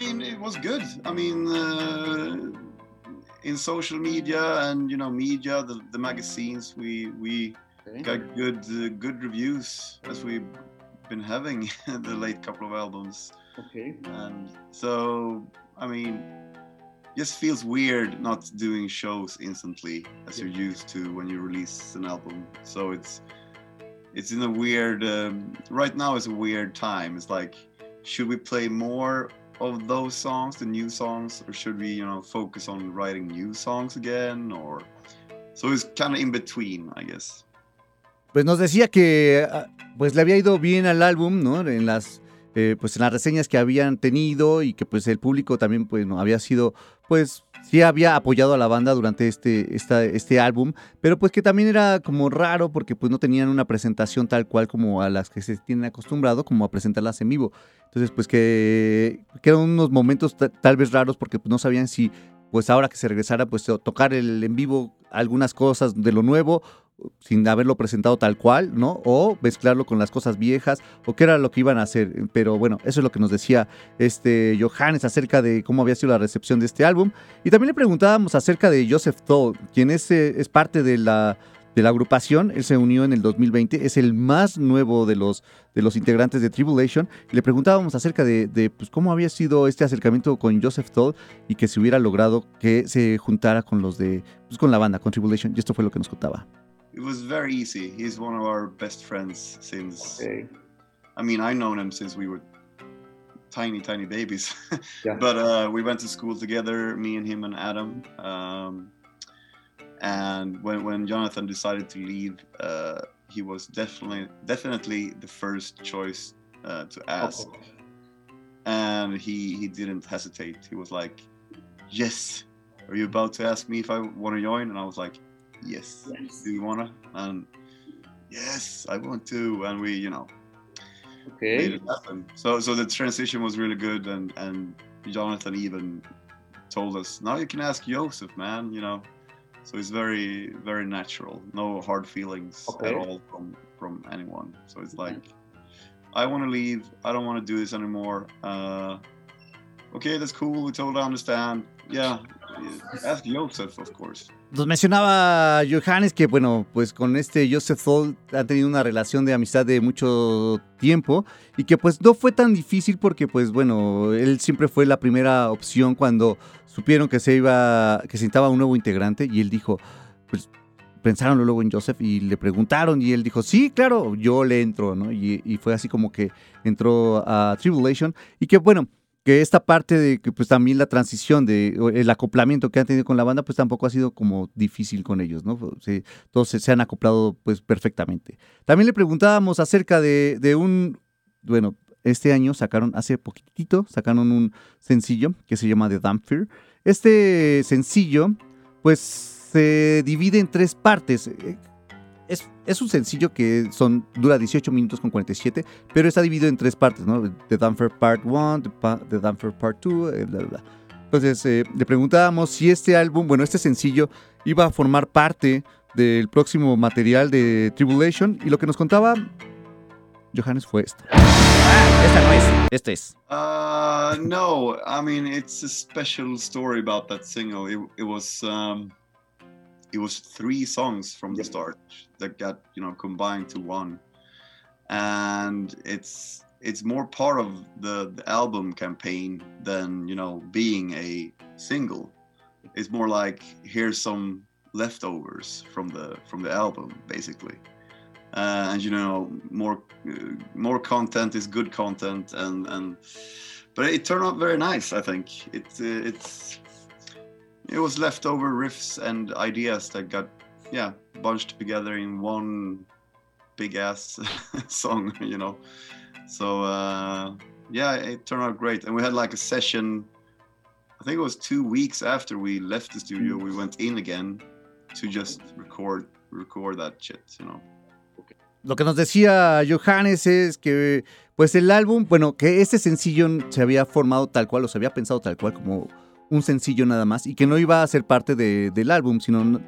[0.00, 0.82] It was good.
[1.04, 2.52] I mean, uh,
[3.44, 7.54] in social media and you know media, the, the magazines, we we
[8.02, 10.46] got good uh, good reviews as we've
[11.08, 13.32] been having the late couple of albums.
[13.58, 13.94] Okay.
[14.04, 15.46] And so,
[15.76, 16.22] I mean,
[17.16, 22.04] just feels weird not doing shows instantly as you're used to when you release an
[22.04, 22.46] album.
[22.62, 23.22] So it's
[24.14, 25.04] it's in a weird.
[25.04, 27.16] Um, right now, it's a weird time.
[27.16, 27.54] It's like,
[28.02, 29.30] should we play more
[29.60, 33.52] of those songs, the new songs, or should we, you know, focus on writing new
[33.52, 34.52] songs again?
[34.52, 34.82] Or
[35.54, 37.44] so it's kind of in between, I guess.
[38.32, 41.60] Pues nos decía que ah, pues le había ido bien al álbum, ¿no?
[41.60, 42.20] En las
[42.60, 46.04] eh, pues en las reseñas que habían tenido y que pues el público también pues
[46.08, 46.74] no había sido
[47.06, 51.40] pues sí había apoyado a la banda durante este, esta, este álbum, pero pues que
[51.40, 55.30] también era como raro porque pues no tenían una presentación tal cual como a las
[55.30, 57.52] que se tienen acostumbrado, como a presentarlas en vivo.
[57.84, 62.10] Entonces pues que, que eran unos momentos tal vez raros porque pues, no sabían si
[62.50, 66.64] pues ahora que se regresara pues tocar el en vivo algunas cosas de lo nuevo
[67.20, 69.00] sin haberlo presentado tal cual, ¿no?
[69.04, 72.28] O mezclarlo con las cosas viejas, o qué era lo que iban a hacer.
[72.32, 73.68] Pero bueno, eso es lo que nos decía
[73.98, 77.10] este Johannes acerca de cómo había sido la recepción de este álbum.
[77.44, 81.38] Y también le preguntábamos acerca de Joseph Toll, quien es, eh, es parte de la,
[81.74, 82.50] de la agrupación.
[82.50, 85.44] Él se unió en el 2020, es el más nuevo de los,
[85.74, 87.08] de los integrantes de Tribulation.
[87.30, 91.14] Le preguntábamos acerca de, pues, cómo había sido este acercamiento con Joseph Toll
[91.46, 94.98] y que se hubiera logrado que se juntara con los de, pues, con la banda,
[94.98, 95.52] con Tribulation.
[95.54, 96.46] Y esto fue lo que nos contaba.
[96.98, 97.90] It was very easy.
[97.90, 100.20] He's one of our best friends since.
[100.20, 100.48] Okay.
[101.16, 102.40] I mean, I've known him since we were
[103.50, 104.52] tiny, tiny babies.
[105.04, 105.14] Yeah.
[105.14, 108.02] but uh, we went to school together, me and him and Adam.
[108.18, 108.90] Um,
[110.00, 116.34] and when when Jonathan decided to leave, uh, he was definitely definitely the first choice
[116.64, 117.46] uh, to ask.
[117.46, 117.60] Okay.
[118.66, 120.58] And he he didn't hesitate.
[120.68, 121.16] He was like,
[121.90, 122.42] "Yes,
[122.88, 125.14] are you about to ask me if I want to join?" And I was like,
[125.64, 126.08] yes.
[126.20, 126.42] Yes.
[126.42, 126.92] Do you wanna?
[127.14, 127.46] And
[128.30, 129.64] yes, I want to.
[129.64, 130.26] And we, you know,
[131.40, 131.74] made Okay.
[131.74, 132.24] it happen.
[132.34, 134.74] So so the transition was really good, and and
[135.08, 136.02] Jonathan even
[136.70, 138.72] told us now you can ask Joseph, man.
[138.72, 139.02] You know,
[139.64, 141.42] so it's very very natural.
[141.52, 142.88] No hard feelings Okay.
[142.88, 144.56] at all from from anyone.
[144.66, 145.22] So it's like.
[146.14, 146.88] I want to leave.
[147.04, 148.28] I don't want to do this anymore.
[148.42, 148.96] Uh,
[149.94, 150.64] okay, that's cool.
[150.64, 151.64] We totally understand.
[151.90, 152.18] Yeah,
[153.04, 154.30] ask Joseph, of course.
[154.50, 159.34] Nos mencionaba Johannes que, bueno, pues con este Joseph Zoll han tenido una relación de
[159.34, 164.40] amistad de mucho tiempo y que pues no fue tan difícil porque, pues bueno, él
[164.40, 168.74] siempre fue la primera opción cuando supieron que se iba, que se necesitaba un nuevo
[168.74, 169.78] integrante y él dijo,
[170.28, 170.48] pues
[171.02, 174.94] pensaron luego en Joseph y le preguntaron y él dijo, sí, claro, yo le entro,
[174.94, 175.12] ¿no?
[175.12, 176.30] Y, y fue así como que
[176.64, 178.88] entró a Tribulation y que, bueno,
[179.28, 183.04] que esta parte de que pues también la transición de el acoplamiento que han tenido
[183.04, 185.58] con la banda pues tampoco ha sido como difícil con ellos, ¿no?
[185.82, 188.38] Se- todos se, han acoplado pues perfectamente.
[188.64, 190.98] También le preguntábamos acerca de, de un,
[191.42, 196.22] bueno, este año sacaron, hace poquitito, sacaron un sencillo que se llama The Damn.
[196.84, 198.30] Este sencillo
[198.80, 201.28] pues se divide en tres partes.
[202.28, 205.64] Es, es un sencillo que son, dura 18 minutos con 47,
[205.94, 207.22] pero está dividido en tres partes, ¿no?
[207.48, 210.64] The Danfer Part 1, The, Pa- The Danfer Part 2, eh, bla, bla, bla.
[211.04, 214.10] Entonces, eh, le preguntábamos si este álbum, bueno, este sencillo
[214.44, 215.64] iba a formar parte
[215.94, 219.14] del próximo material de Tribulation, y lo que nos contaba
[220.36, 221.02] Johannes fue esto.
[221.10, 223.16] Ah, esta no es, este es.
[223.30, 227.66] Uh, no, I mean it's a special story about that single.
[227.72, 228.90] It, it was um,
[229.92, 231.78] it was three songs from the start
[232.18, 233.98] that got you know combined to one,
[234.90, 241.32] and it's it's more part of the, the album campaign than you know being a
[241.56, 242.12] single.
[242.74, 244.42] It's more like here's some
[244.74, 247.56] leftovers from the from the album basically
[248.34, 250.12] uh, and you know more uh,
[250.54, 252.96] more content is good content and and
[253.74, 254.92] but it turned out very nice.
[254.92, 256.58] I think it uh, it's
[257.68, 260.28] it was leftover riffs and ideas that got
[260.72, 260.92] yeah
[261.22, 262.84] bunched together in one
[263.56, 264.18] big ass
[264.68, 265.58] song, you know.
[266.26, 267.34] So uh,
[267.70, 270.04] yeah, it turned out great, and we had like a session.
[271.00, 273.36] I think it was two weeks after we left the studio.
[273.36, 274.40] We went in again
[274.94, 277.60] to just record record that shit, you know.
[278.64, 281.04] Lo que nos decía Johannes es que,
[281.36, 284.92] pues el álbum, bueno, que este sencillo se había formado tal cual, o se había
[284.92, 285.88] pensado tal cual como
[286.30, 289.60] un sencillo nada más, y que no iba a ser parte de- del álbum, sino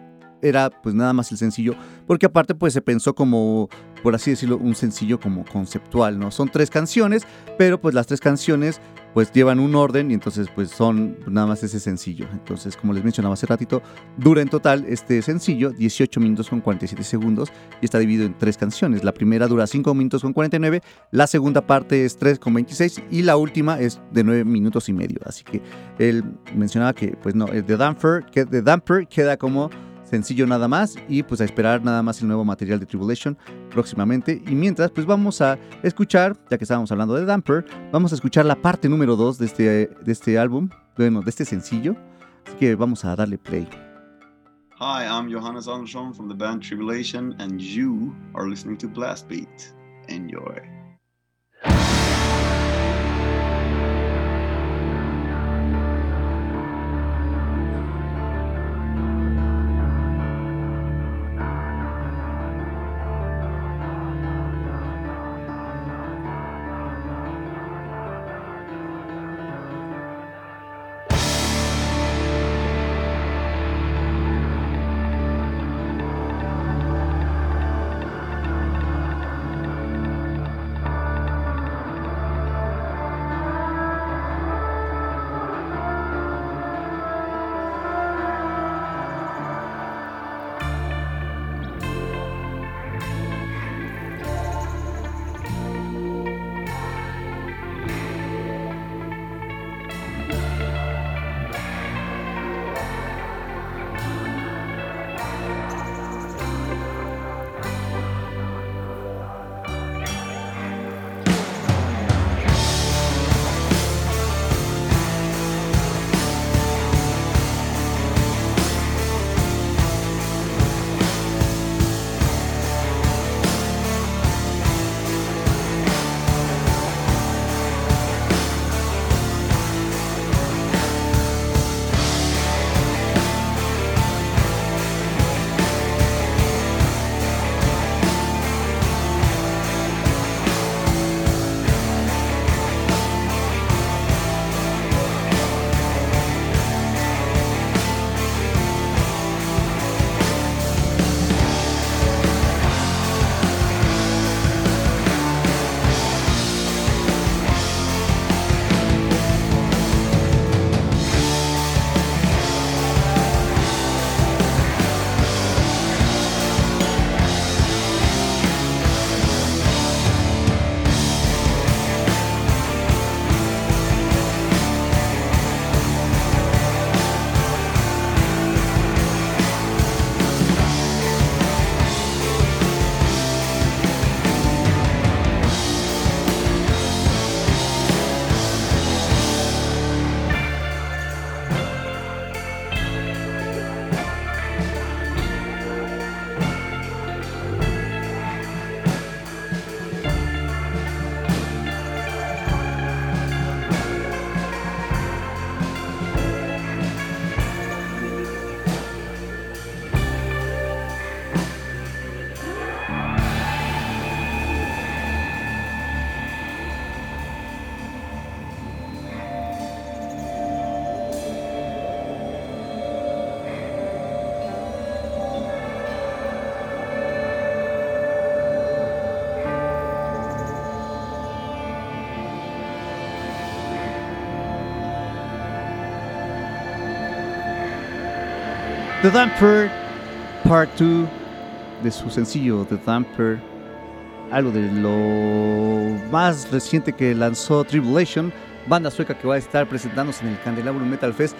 [0.43, 1.75] era pues nada más el sencillo,
[2.07, 3.69] porque aparte pues se pensó como,
[4.03, 6.31] por así decirlo, un sencillo como conceptual, ¿no?
[6.31, 7.27] Son tres canciones,
[7.59, 8.81] pero pues las tres canciones
[9.15, 12.27] pues llevan un orden y entonces pues son nada más ese sencillo.
[12.33, 13.83] Entonces, como les mencionaba hace ratito,
[14.17, 17.51] dura en total este sencillo 18 minutos con 47 segundos
[17.81, 19.05] y está dividido en tres canciones.
[19.05, 23.23] La primera dura 5 minutos con 49, la segunda parte es 3 con 26 y
[23.23, 25.19] la última es de 9 minutos y medio.
[25.25, 25.63] Así que
[25.99, 29.71] él mencionaba que pues no, el de Damper, que de Damper queda como
[30.11, 33.39] sencillo nada más y pues a esperar nada más el nuevo material de Tribulation
[33.71, 34.43] próximamente.
[34.47, 38.45] Y mientras pues vamos a escuchar, ya que estábamos hablando de Damper, vamos a escuchar
[38.45, 41.97] la parte número 2 de este, de este álbum, bueno, de este sencillo.
[42.47, 43.69] Así que vamos a darle play.
[44.81, 49.75] Hi, I'm Johannes Andersson from the band Tribulation, and you are listening to Blast Beat.
[50.09, 50.59] Enjoy.
[239.03, 239.71] The Damper
[240.45, 241.09] Part 2
[241.83, 243.41] de su sencillo The Damper,
[244.31, 248.33] algo de lo más reciente que lanzó Tribulation,
[248.69, 251.35] banda sueca que va a estar presentándose en el Candelabrum Metal Fest.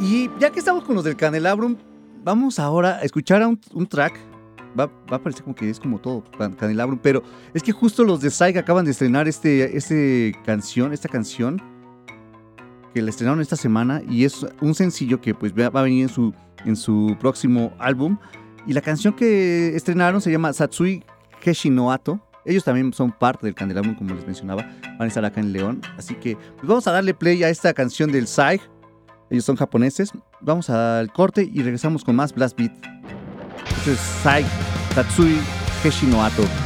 [0.00, 1.76] Y ya que estamos con los del Candelabrum,
[2.24, 4.18] vamos ahora a escuchar un, track.
[4.78, 7.22] Va, a parecer como que es como todo Can- Candelabrum, pero
[7.54, 11.62] es que justo los de Psych acaban de estrenar este, este canción, esta canción
[12.92, 16.08] que la estrenaron esta semana y es un sencillo que pues va a venir en
[16.10, 16.34] su,
[16.64, 18.18] en su próximo álbum.
[18.66, 21.04] Y la canción que estrenaron se llama Satsui
[21.40, 22.20] Keshinoato.
[22.44, 24.62] Ellos también son parte del Candelabrum, como les mencionaba.
[24.98, 25.80] Van a estar acá en León.
[25.96, 28.60] Así que pues vamos a darle play a esta canción del Sai.
[29.30, 30.12] Ellos son japoneses.
[30.40, 32.72] Vamos al corte y regresamos con más Blast Beat.
[33.78, 34.44] Esto es Sai
[34.94, 35.38] Satsui
[35.82, 36.65] Keshinoato.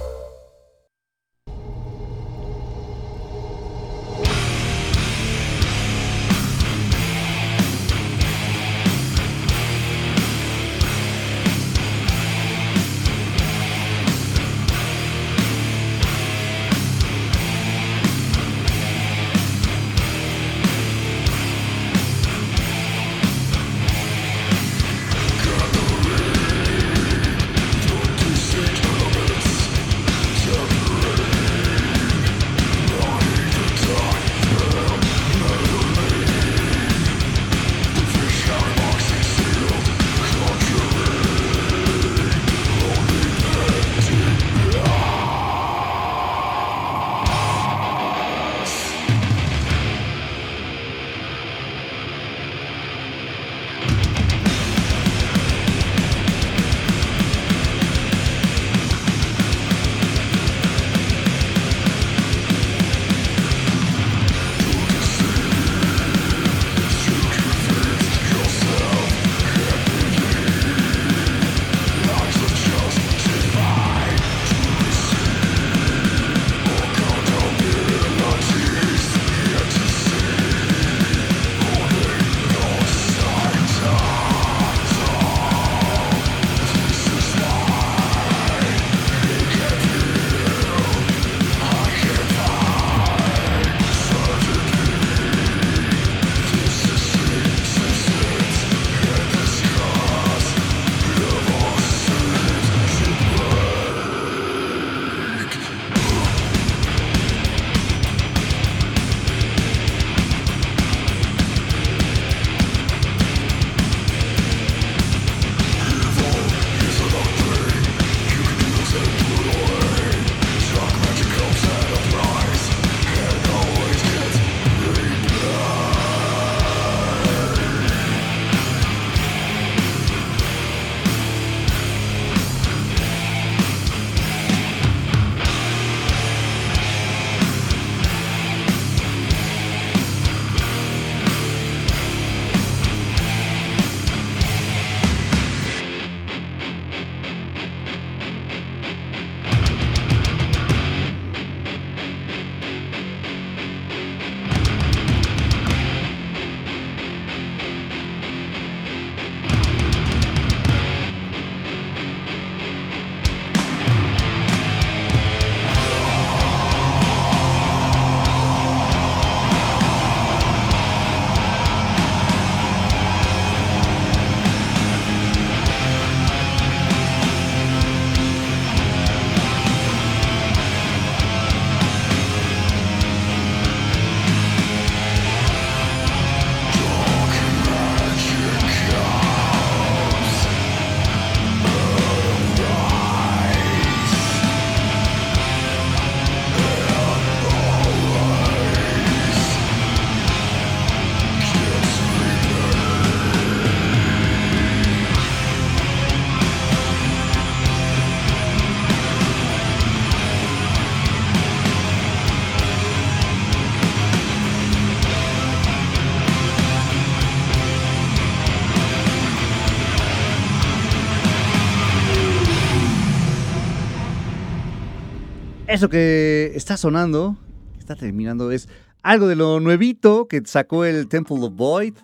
[225.81, 227.35] Eso que está sonando,
[227.79, 228.69] está terminando, es
[229.01, 231.95] algo de lo nuevito que sacó el Temple of Void.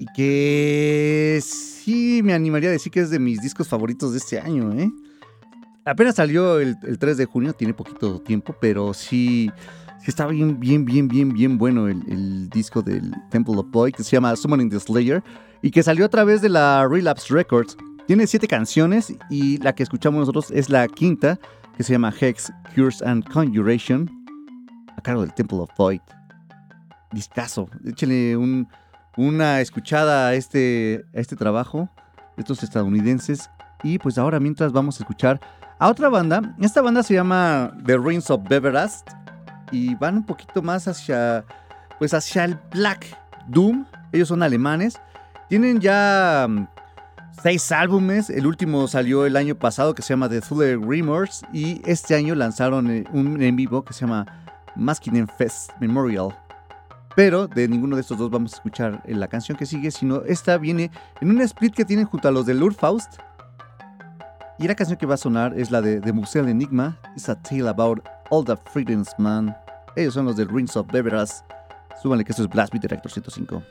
[0.00, 4.40] Y que sí me animaría a decir que es de mis discos favoritos de este
[4.40, 4.90] año, ¿eh?
[5.84, 9.48] Apenas salió el, el 3 de junio, tiene poquito tiempo, pero sí,
[10.00, 13.94] sí está bien, bien, bien, bien, bien bueno el, el disco del Temple of Void,
[13.94, 15.22] que se llama Summoning the Slayer,
[15.62, 17.76] y que salió a través de la Relapse Records.
[18.08, 21.38] Tiene siete canciones y la que escuchamos nosotros es la quinta,
[21.76, 24.10] que se llama Hex, Cures and Conjuration,
[24.96, 26.00] a cargo del Temple of Void.
[27.12, 28.66] Discaso, échale un,
[29.16, 31.88] una escuchada a este, a este trabajo
[32.36, 33.50] de estos estadounidenses.
[33.82, 35.38] Y pues ahora mientras vamos a escuchar
[35.78, 36.54] a otra banda.
[36.60, 39.10] Esta banda se llama The Rings of Beverast
[39.70, 41.44] y van un poquito más hacia
[41.98, 43.06] pues hacia el Black
[43.48, 43.84] Doom.
[44.12, 45.00] Ellos son alemanes.
[45.48, 46.48] Tienen ya
[47.42, 48.30] seis álbumes.
[48.30, 52.34] El último salió el año pasado que se llama The Thunder Remorse y este año
[52.34, 54.26] lanzaron eh, un en vivo que se llama
[54.74, 56.36] Maskinen Fest Memorial.
[57.14, 60.22] Pero de ninguno de estos dos vamos a escuchar en la canción que sigue, sino
[60.26, 63.20] esta viene en un split que tienen junto a los de Lurfaust.
[64.58, 66.98] Y la canción que va a sonar es la de, de Museo Enigma.
[67.14, 69.56] It's a tale about all the freedoms, man.
[69.96, 71.44] Ellos son los de Rings of Beveras.
[72.02, 73.62] Súbanle que esto es Blast Beat Director 105.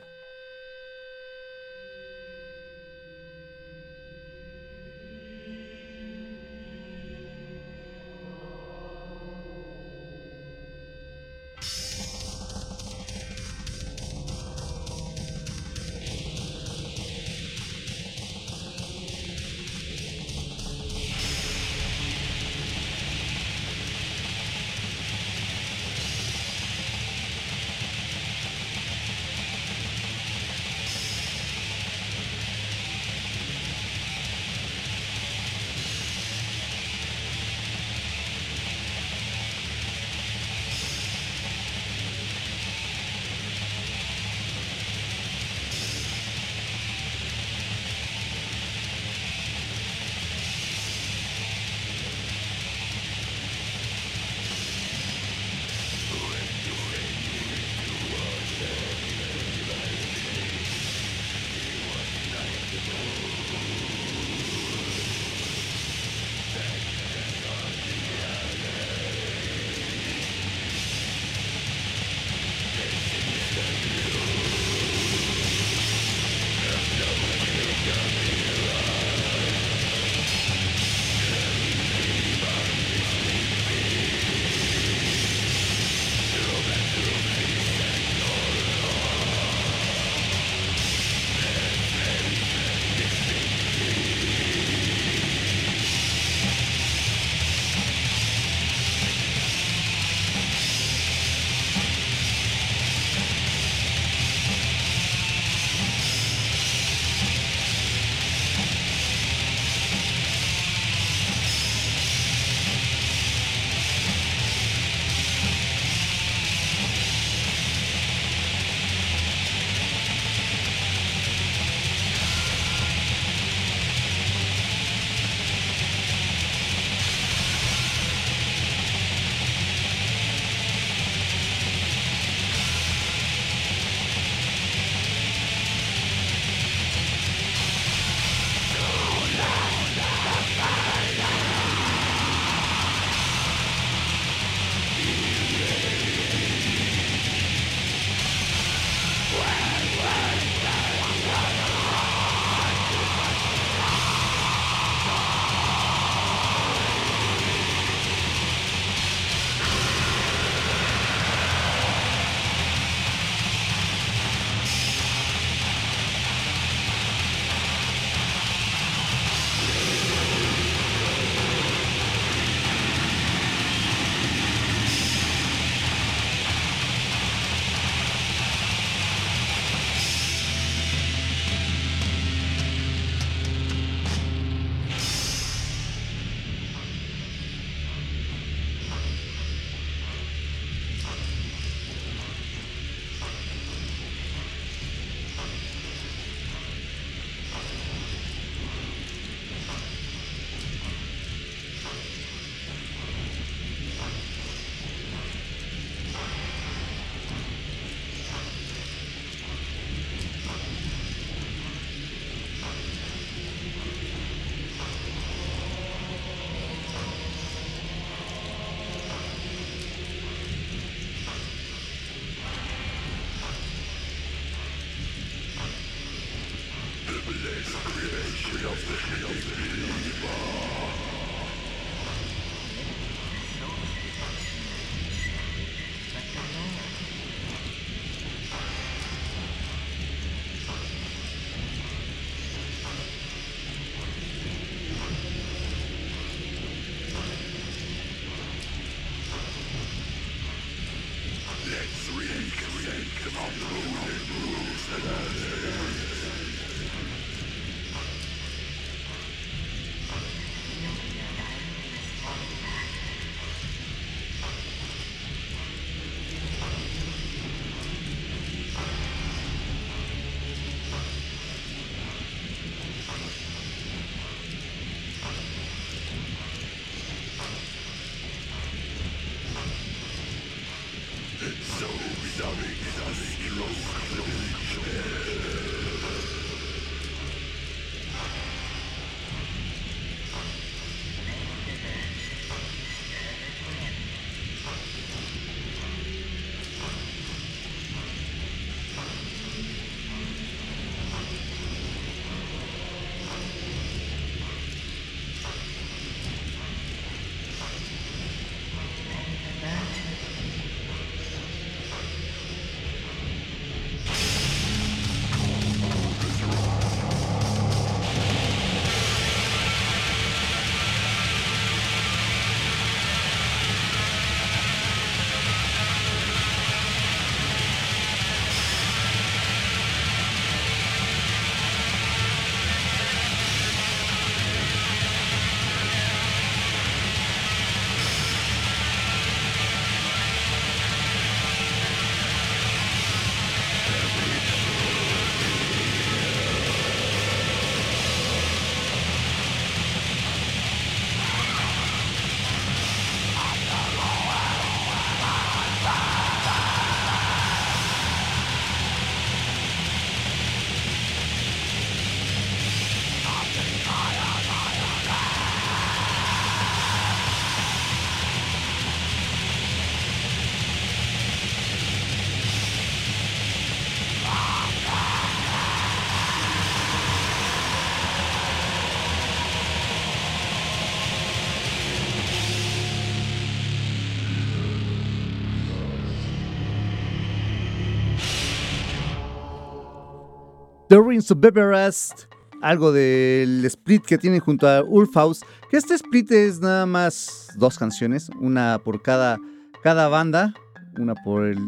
[390.96, 392.22] The Rings of Beverest,
[392.62, 397.78] algo del split que tienen junto a Ulfaus, que este split es nada más dos
[397.78, 399.38] canciones, una por cada,
[399.84, 400.54] cada banda,
[400.98, 401.60] una por el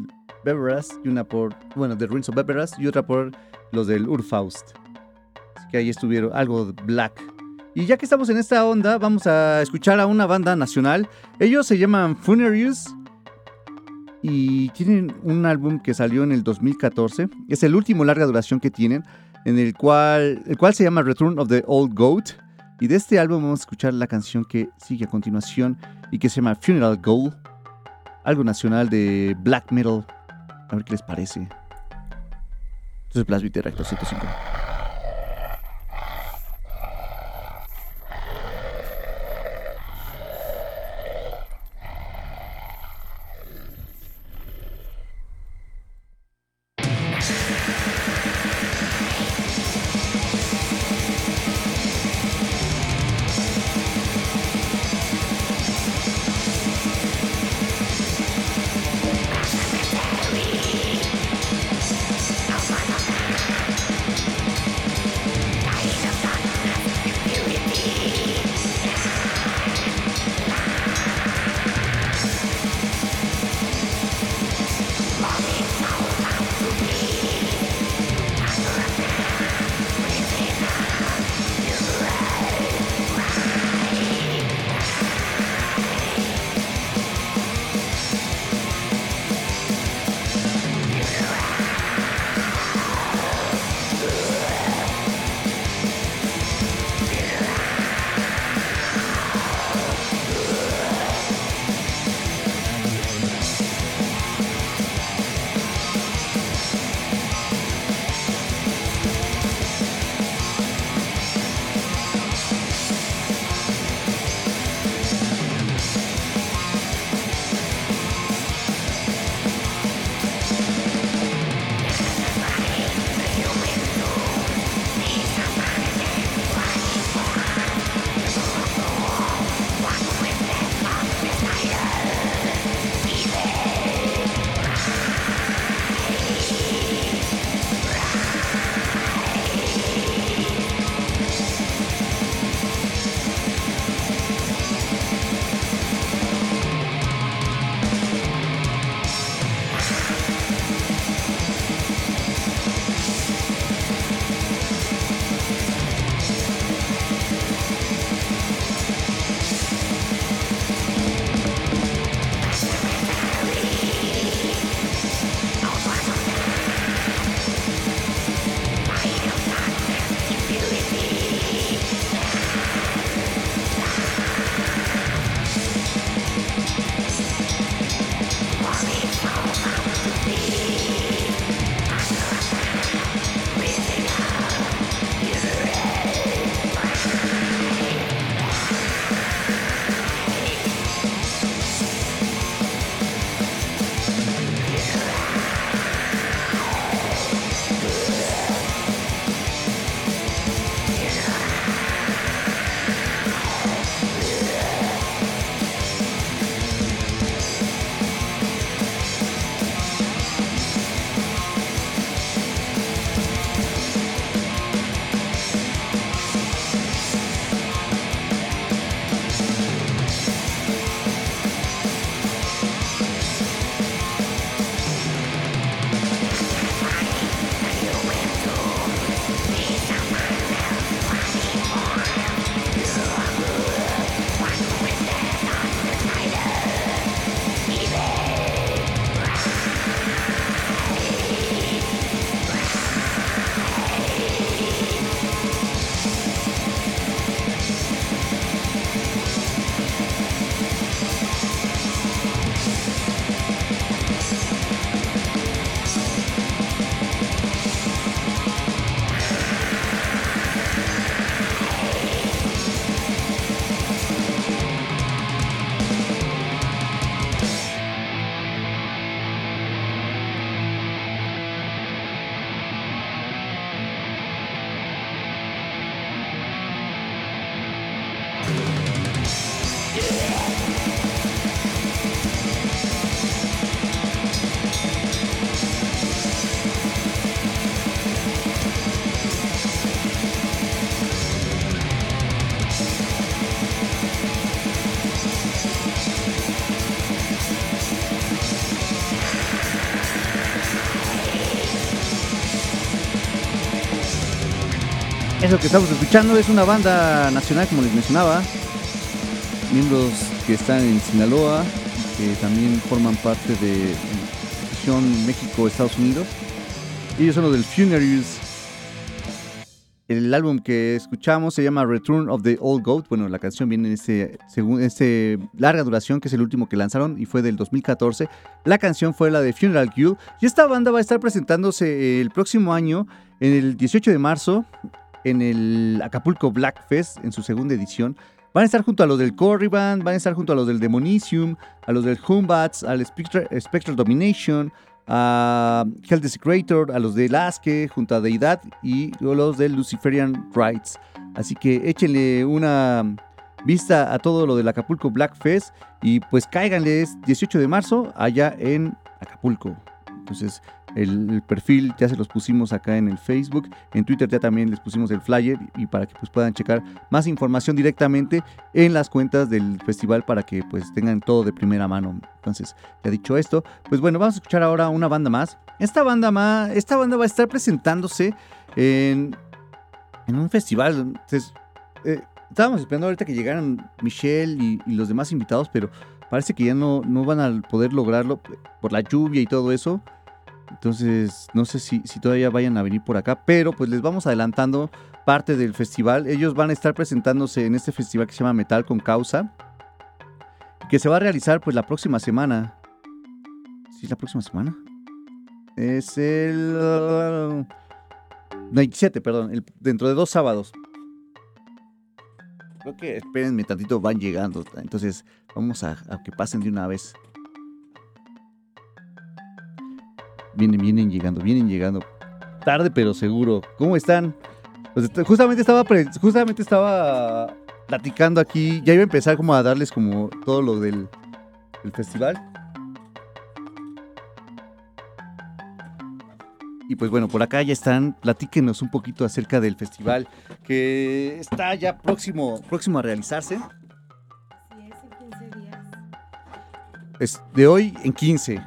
[0.45, 3.31] Beverest y una por, bueno, The Rings of Beverest y otra por
[3.73, 4.77] los del Urfaust.
[5.57, 7.21] Así que ahí estuvieron algo Black.
[7.75, 11.09] Y ya que estamos en esta onda, vamos a escuchar a una banda nacional.
[11.37, 12.85] Ellos se llaman Funerarius
[14.21, 17.29] y tienen un álbum que salió en el 2014.
[17.47, 19.03] Es el último larga duración que tienen,
[19.45, 22.31] en el cual, el cual se llama Return of the Old Goat.
[22.79, 25.77] Y de este álbum vamos a escuchar la canción que sigue a continuación
[26.11, 27.35] y que se llama Funeral Goal,
[28.23, 30.05] algo nacional de black metal.
[30.69, 31.47] A ver qué les parece.
[33.13, 34.76] Entonces, Beat Reactor 105.
[305.47, 308.41] Eso que estamos escuchando es una banda nacional, como les mencionaba.
[309.71, 310.11] Miembros
[310.45, 311.63] que están en Sinaloa,
[312.17, 316.27] que también forman parte de la fusión México-Estados Unidos.
[317.17, 318.39] Ellos son los del Funerals.
[320.09, 323.07] El álbum que escuchamos se llama Return of the Old Goat.
[323.07, 326.75] Bueno, la canción viene en este, según este larga duración, que es el último que
[326.75, 328.27] lanzaron y fue del 2014.
[328.65, 330.17] La canción fue la de Funeral Guild.
[330.41, 333.07] Y esta banda va a estar presentándose el próximo año,
[333.39, 334.65] en el 18 de marzo,
[335.29, 338.17] en el Acapulco Black Fest, en su segunda edición.
[338.53, 340.79] Van a estar junto a los del Corriban, van a estar junto a los del
[340.79, 341.55] Demonicium,
[341.85, 344.71] a los del Humbats, al Spectral, Spectral Domination,
[345.07, 350.99] a Hell Desecrator, a los de Lasque, junto a Deidad y los del Luciferian Rights.
[351.35, 353.15] Así que échenle una
[353.63, 358.55] vista a todo lo del Acapulco Black Fest y pues cáiganles 18 de marzo allá
[358.57, 359.75] en Acapulco.
[360.09, 360.61] Entonces
[360.97, 364.79] el, perfil ya se los pusimos acá en el Facebook, en Twitter ya también les
[364.79, 368.43] pusimos el flyer y para que pues puedan checar más información directamente
[368.73, 372.19] en las cuentas del festival para que pues tengan todo de primera mano.
[372.37, 375.57] Entonces, ya dicho esto, pues bueno, vamos a escuchar ahora una banda más.
[375.79, 378.33] Esta banda más, esta banda va a estar presentándose
[378.75, 379.35] en,
[380.27, 381.13] en un festival.
[381.15, 381.53] Entonces,
[382.05, 385.91] eh, estábamos esperando ahorita que llegaran Michelle y, y los demás invitados, pero
[386.31, 388.41] parece que ya no, no van a poder lograrlo
[388.81, 390.01] por la lluvia y todo eso.
[390.69, 394.27] Entonces, no sé si, si todavía vayan a venir por acá, pero pues les vamos
[394.27, 394.91] adelantando
[395.25, 396.27] parte del festival.
[396.27, 399.53] Ellos van a estar presentándose en este festival que se llama Metal con Causa,
[400.89, 402.75] que se va a realizar pues la próxima semana.
[403.91, 404.75] ¿Sí es la próxima semana?
[405.75, 406.75] Es el...
[406.75, 407.65] uh,
[408.71, 410.71] 27, perdón, dentro de dos sábados.
[412.81, 414.63] Creo que espérenme tantito, van llegando.
[414.77, 415.25] Entonces,
[415.55, 417.13] vamos a que pasen de una vez.
[420.57, 422.03] Vienen, vienen llegando, vienen llegando.
[422.65, 423.61] Tarde pero seguro.
[423.77, 424.35] ¿Cómo están?
[424.93, 425.85] Pues, est- justamente estaba
[426.19, 427.53] justamente estaba
[427.87, 428.81] platicando aquí.
[428.83, 431.07] Ya iba a empezar como a darles como todo lo del,
[431.83, 432.41] del festival.
[436.89, 438.13] Y pues bueno, por acá ya están.
[438.13, 440.27] Platíquenos un poquito acerca del festival
[440.63, 443.57] que está ya próximo, próximo a realizarse.
[443.57, 445.85] Sí, es en 15 días.
[447.19, 448.61] Es de hoy en 15.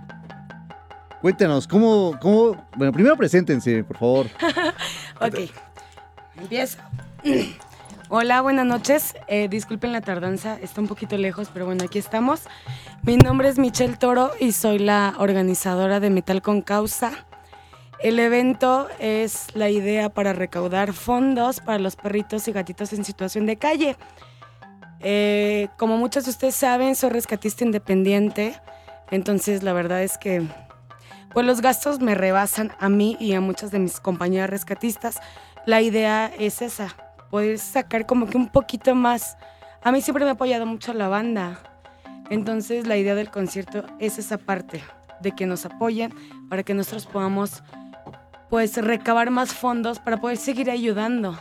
[1.21, 2.57] Cuéntanos, ¿cómo, cómo?
[2.77, 4.27] Bueno, primero preséntense, por favor.
[5.21, 5.51] Ok,
[6.39, 6.79] empiezo.
[8.09, 9.15] Hola, buenas noches.
[9.29, 12.45] Eh, disculpen la tardanza, está un poquito lejos, pero bueno, aquí estamos.
[13.03, 17.13] Mi nombre es Michelle Toro y soy la organizadora de Metal con Causa.
[18.03, 23.45] El evento es la idea para recaudar fondos para los perritos y gatitos en situación
[23.45, 23.97] de calle.
[25.01, 28.59] Eh, como muchos de ustedes saben, soy rescatista independiente,
[29.11, 30.47] entonces la verdad es que
[31.33, 35.21] pues los gastos me rebasan a mí y a muchas de mis compañeras rescatistas.
[35.67, 36.95] La idea es esa,
[37.31, 39.37] poder sacar como que un poquito más.
[39.83, 41.59] A mí siempre me ha apoyado mucho la banda.
[42.31, 44.83] Entonces la idea del concierto es esa parte,
[45.21, 46.15] de que nos apoyen
[46.49, 47.63] para que nosotros podamos
[48.49, 51.39] pues recabar más fondos para poder seguir ayudando.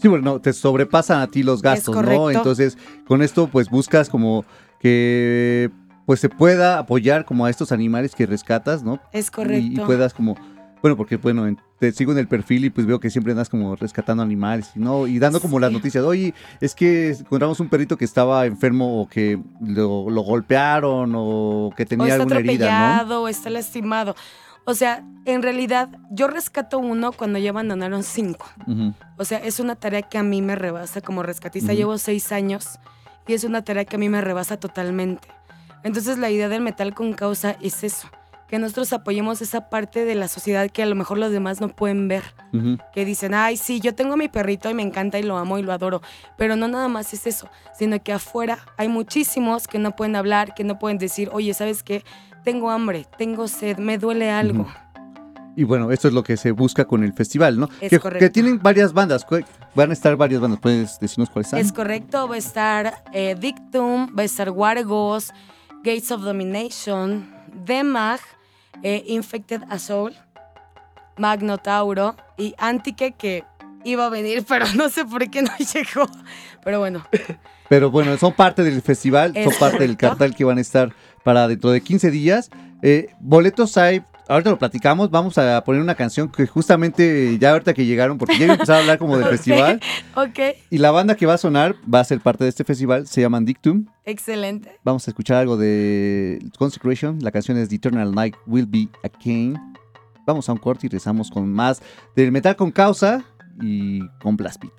[0.00, 2.30] Sí, bueno, te sobrepasan a ti los gastos, ¿no?
[2.30, 4.44] Entonces, con esto, pues buscas como
[4.80, 5.70] que
[6.06, 9.00] pues se pueda apoyar como a estos animales que rescatas, ¿no?
[9.12, 9.82] Es correcto.
[9.82, 10.36] y puedas como,
[10.82, 13.48] bueno, porque bueno, en- te sigo en el perfil y pues veo que siempre andas
[13.48, 15.06] como rescatando animales, ¿no?
[15.06, 19.08] Y dando como las noticias, oye, es que encontramos un perrito que estaba enfermo o
[19.08, 22.84] que lo, lo golpearon o que o tenía está alguna herida, ¿no?
[22.94, 24.14] atropellado o está lastimado.
[24.66, 28.46] O sea, en realidad yo rescato uno cuando ya abandonaron cinco.
[29.18, 31.74] O sea, es una tarea que a mí me rebasa como rescatista.
[31.74, 32.78] Llevo seis años
[33.26, 35.28] y es una tarea que a mí me rebasa totalmente.
[35.84, 38.08] Entonces la idea del metal con causa es eso,
[38.48, 41.68] que nosotros apoyemos esa parte de la sociedad que a lo mejor los demás no
[41.68, 42.22] pueden ver.
[42.92, 45.58] Que dicen, ay, sí, yo tengo a mi perrito y me encanta y lo amo
[45.58, 46.00] y lo adoro.
[46.38, 50.54] Pero no nada más es eso, sino que afuera hay muchísimos que no pueden hablar,
[50.54, 52.02] que no pueden decir, oye, ¿sabes qué?
[52.44, 54.66] Tengo hambre, tengo sed, me duele algo.
[55.56, 57.68] Y bueno, esto es lo que se busca con el festival, ¿no?
[57.80, 58.24] Es que, correcto.
[58.24, 59.24] que tienen varias bandas,
[59.74, 61.60] van a estar varias bandas, ¿puedes decirnos cuáles están?
[61.60, 65.32] Es correcto, va a estar eh, Dictum, va a estar Wargos,
[65.84, 67.30] Gates of Domination,
[67.66, 68.18] Demag,
[68.82, 70.16] eh, Infected Assault,
[71.18, 73.44] Magnotauro y Antique que
[73.84, 76.08] iba a venir, pero no sé por qué no llegó.
[76.64, 77.06] Pero bueno,
[77.68, 81.48] Pero bueno, son parte del festival, son parte del cartel que van a estar para
[81.48, 82.50] dentro de 15 días.
[82.82, 87.74] Eh, boletos hay, Ahorita lo platicamos, vamos a poner una canción que justamente ya ahorita
[87.74, 89.80] que llegaron, porque ya empezaron a hablar como del festival.
[90.14, 90.56] Ok.
[90.70, 93.20] Y la banda que va a sonar va a ser parte de este festival, se
[93.20, 93.86] llaman Dictum.
[94.04, 94.78] Excelente.
[94.82, 99.08] Vamos a escuchar algo de Consecration, la canción es The Eternal Night Will Be a
[99.10, 99.56] King.
[100.26, 101.82] Vamos a un corte y rezamos con más
[102.16, 103.24] del metal con causa
[103.60, 104.72] y con Blast Beat.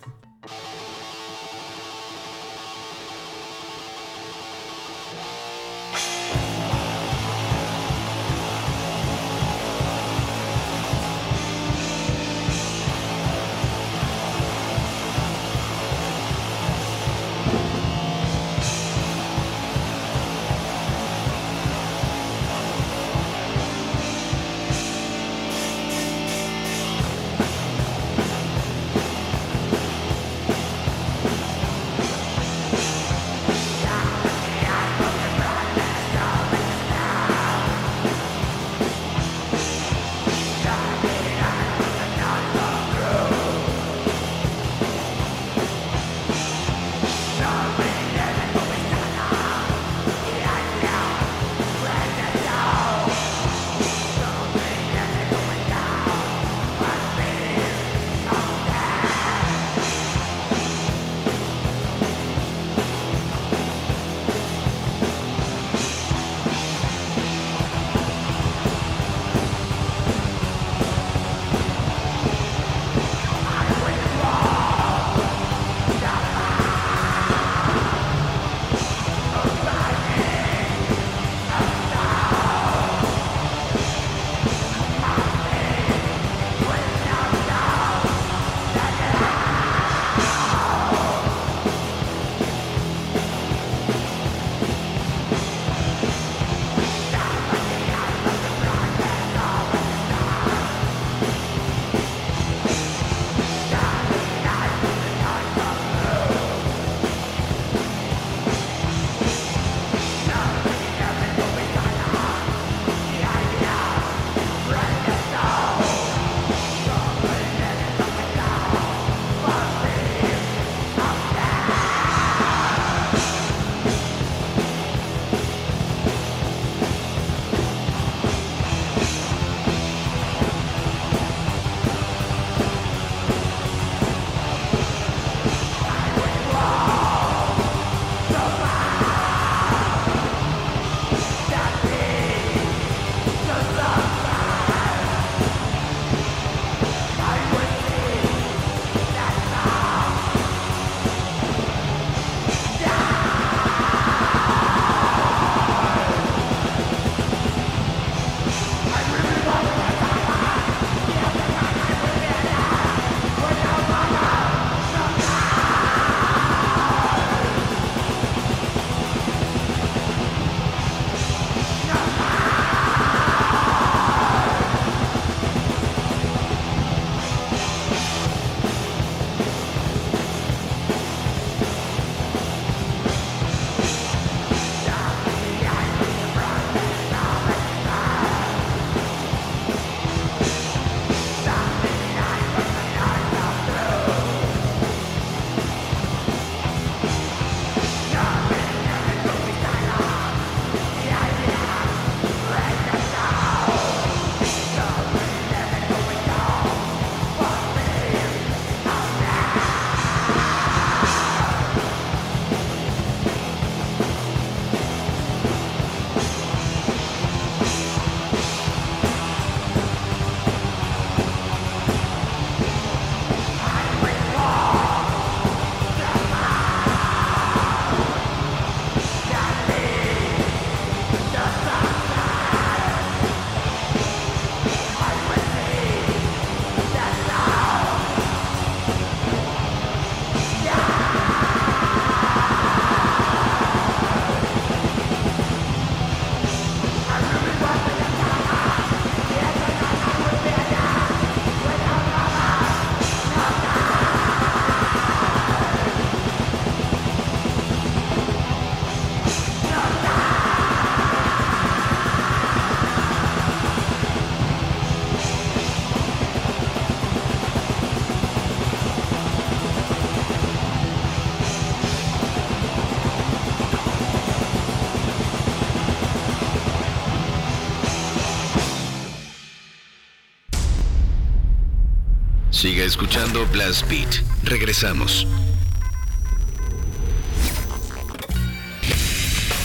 [282.65, 284.23] Siga escuchando Blast Beat.
[284.43, 285.27] Regresamos.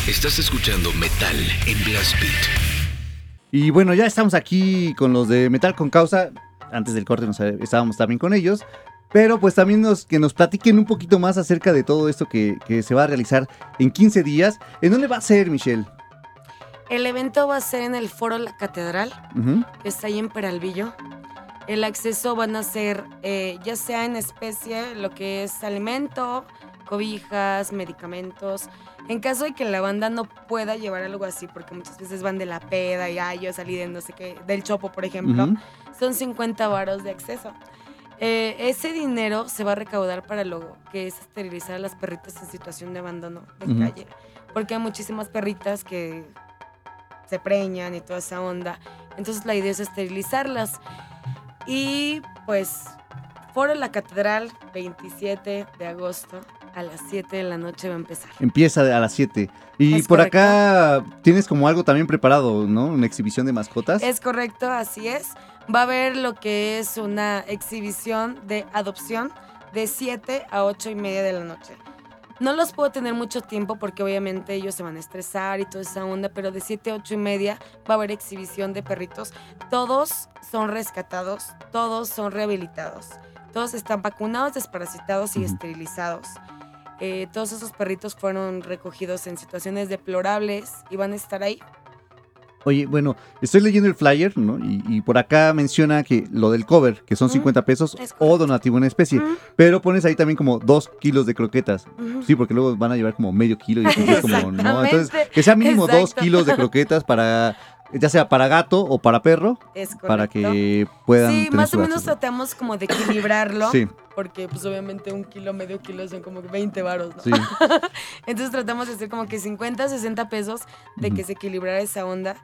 [0.06, 1.34] Estás escuchando Metal
[1.66, 3.52] en Blast Beat.
[3.52, 6.28] Y bueno, ya estamos aquí con los de Metal con Causa.
[6.70, 8.66] Antes del corte nos, estábamos también con ellos.
[9.10, 12.94] Pero pues también que nos platiquen un poquito más acerca de todo esto que, se
[12.94, 13.48] va a realizar
[13.78, 14.58] en 15 días.
[14.82, 15.86] ¿En dónde va a ser, Michelle?
[16.90, 19.10] El evento va a ser en el Foro La Catedral,
[19.82, 20.92] que está ahí en Peralvillo.
[21.70, 26.44] El acceso van a ser eh, ya sea en especie, lo que es alimento,
[26.84, 28.68] cobijas, medicamentos.
[29.06, 32.38] En caso de que la banda no pueda llevar algo así, porque muchas veces van
[32.38, 35.46] de la peda y ay, yo salí de no sé qué, del chopo, por ejemplo,
[35.96, 37.52] son 50 varos de acceso.
[38.18, 42.34] Eh, ese dinero se va a recaudar para lo que es esterilizar a las perritas
[42.42, 44.06] en situación de abandono de calle.
[44.52, 46.24] Porque hay muchísimas perritas que
[47.28, 48.80] se preñan y toda esa onda.
[49.16, 50.80] Entonces la idea es esterilizarlas.
[51.66, 52.84] Y pues,
[53.54, 56.40] Foro La Catedral, 27 de agosto,
[56.74, 58.30] a las 7 de la noche va a empezar.
[58.40, 59.50] Empieza a las 7.
[59.78, 60.38] Y Es por correcto.
[60.38, 62.86] acá tienes como algo también preparado, ¿no?
[62.86, 64.02] Una exhibición de mascotas.
[64.02, 65.30] Es correcto, así es.
[65.74, 69.32] Va a haber lo que es una exhibición de adopción
[69.72, 71.76] de 7 a 8 y media de la noche.
[72.40, 75.82] No los puedo tener mucho tiempo porque obviamente ellos se van a estresar y toda
[75.82, 77.58] esa onda, pero de 7 a 8 y media
[77.88, 79.34] va a haber exhibición de perritos.
[79.70, 83.08] Todos son rescatados, todos son rehabilitados,
[83.52, 86.28] todos están vacunados, desparasitados y esterilizados.
[87.00, 91.60] Eh, todos esos perritos fueron recogidos en situaciones deplorables y van a estar ahí.
[92.64, 94.58] Oye, bueno, estoy leyendo el flyer, ¿no?
[94.58, 98.14] Y, y por acá menciona que lo del cover, que son Mm, 50 pesos es
[98.18, 99.20] o donativo en especie.
[99.56, 101.86] Pero pones ahí también como dos kilos de croquetas.
[102.26, 104.84] Sí, porque luego van a llevar como medio kilo y entonces es como, ¿no?
[104.90, 106.22] Entonces, que sea mínimo dos exacto.
[106.22, 107.56] kilos de croquetas para,
[107.92, 111.76] ya sea para gato o para perro, Es para que puedan Sí, tener más su
[111.78, 112.12] o menos acceso.
[112.12, 113.70] tratamos como de equilibrarlo.
[113.70, 117.22] Sí, Porque pues obviamente un kilo, medio kilo son como 20 varos, ¿no?
[117.22, 117.30] sí.
[118.26, 120.62] Entonces tratamos de hacer como que 50, 60 pesos
[120.96, 122.36] de que se equilibrara esa onda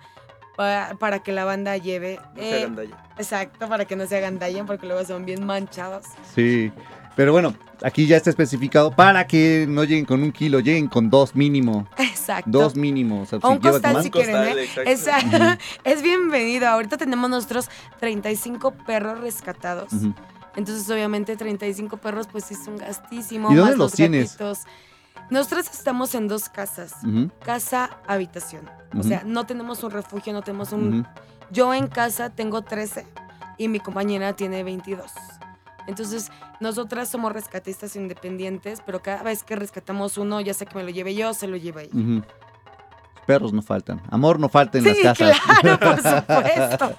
[0.56, 2.18] para, para que la banda lleve.
[2.34, 2.96] No se eh, hagan daño.
[3.18, 6.04] exacto, para que no se hagan daño porque luego son bien manchados.
[6.34, 6.72] Sí.
[7.16, 11.08] Pero bueno, aquí ya está especificado para que no lleguen con un kilo, lleguen con
[11.10, 11.88] dos mínimo.
[11.96, 12.50] Exacto.
[12.50, 13.22] Dos mínimo.
[13.22, 15.58] O sea, O si un costal más- si quieren, Costal, ¿eh?
[15.84, 16.68] es bienvenido.
[16.68, 17.68] Ahorita tenemos nuestros
[18.00, 19.92] 35 perros rescatados.
[19.94, 20.14] Ujú.
[20.56, 23.50] Entonces, obviamente, 35 perros, pues es un gastísimo.
[23.50, 24.32] ¿Y dónde más los tienes?
[24.32, 24.60] gatitos.
[25.30, 26.92] Nosotros estamos en dos casas.
[27.02, 28.68] Ujú, Casa, habitación.
[28.96, 31.06] O sea, no tenemos un refugio, no tenemos un...
[31.50, 33.06] Yo en casa tengo 13
[33.58, 35.10] y mi compañera tiene 22.
[35.86, 36.30] Entonces,
[36.60, 40.90] nosotras somos rescatistas independientes, pero cada vez que rescatamos uno, ya sea que me lo
[40.90, 42.24] lleve yo, se lo lleva ella.
[43.26, 44.00] Perros no faltan.
[44.10, 45.36] Amor no falta en Sí, las casas.
[45.60, 46.96] claro, por supuesto.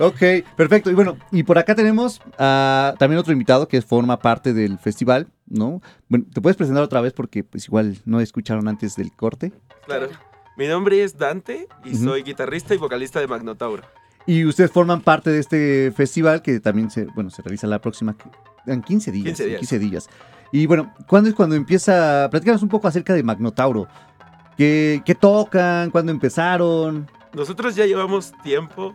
[0.00, 0.90] ok, perfecto.
[0.90, 5.28] Y bueno, y por acá tenemos a también otro invitado que forma parte del festival,
[5.46, 5.80] ¿no?
[6.08, 7.12] Bueno, ¿te puedes presentar otra vez?
[7.12, 9.52] Porque pues igual no escucharon antes del corte.
[9.86, 10.08] Claro.
[10.56, 13.82] Mi nombre es Dante y soy guitarrista y vocalista de Magnotauro.
[14.26, 18.14] Y ustedes forman parte de este festival que también se, bueno, se realiza la próxima,
[18.74, 19.24] en 15 días.
[19.24, 19.60] 15 en días.
[19.60, 20.10] 15 días.
[20.52, 22.28] Y bueno, ¿cuándo es cuando empieza?
[22.30, 23.86] Platícanos un poco acerca de Magnotauro.
[24.56, 25.90] ¿Qué, qué tocan?
[25.90, 27.08] ¿Cuándo empezaron?
[27.32, 28.92] Nosotros ya llevamos tiempo.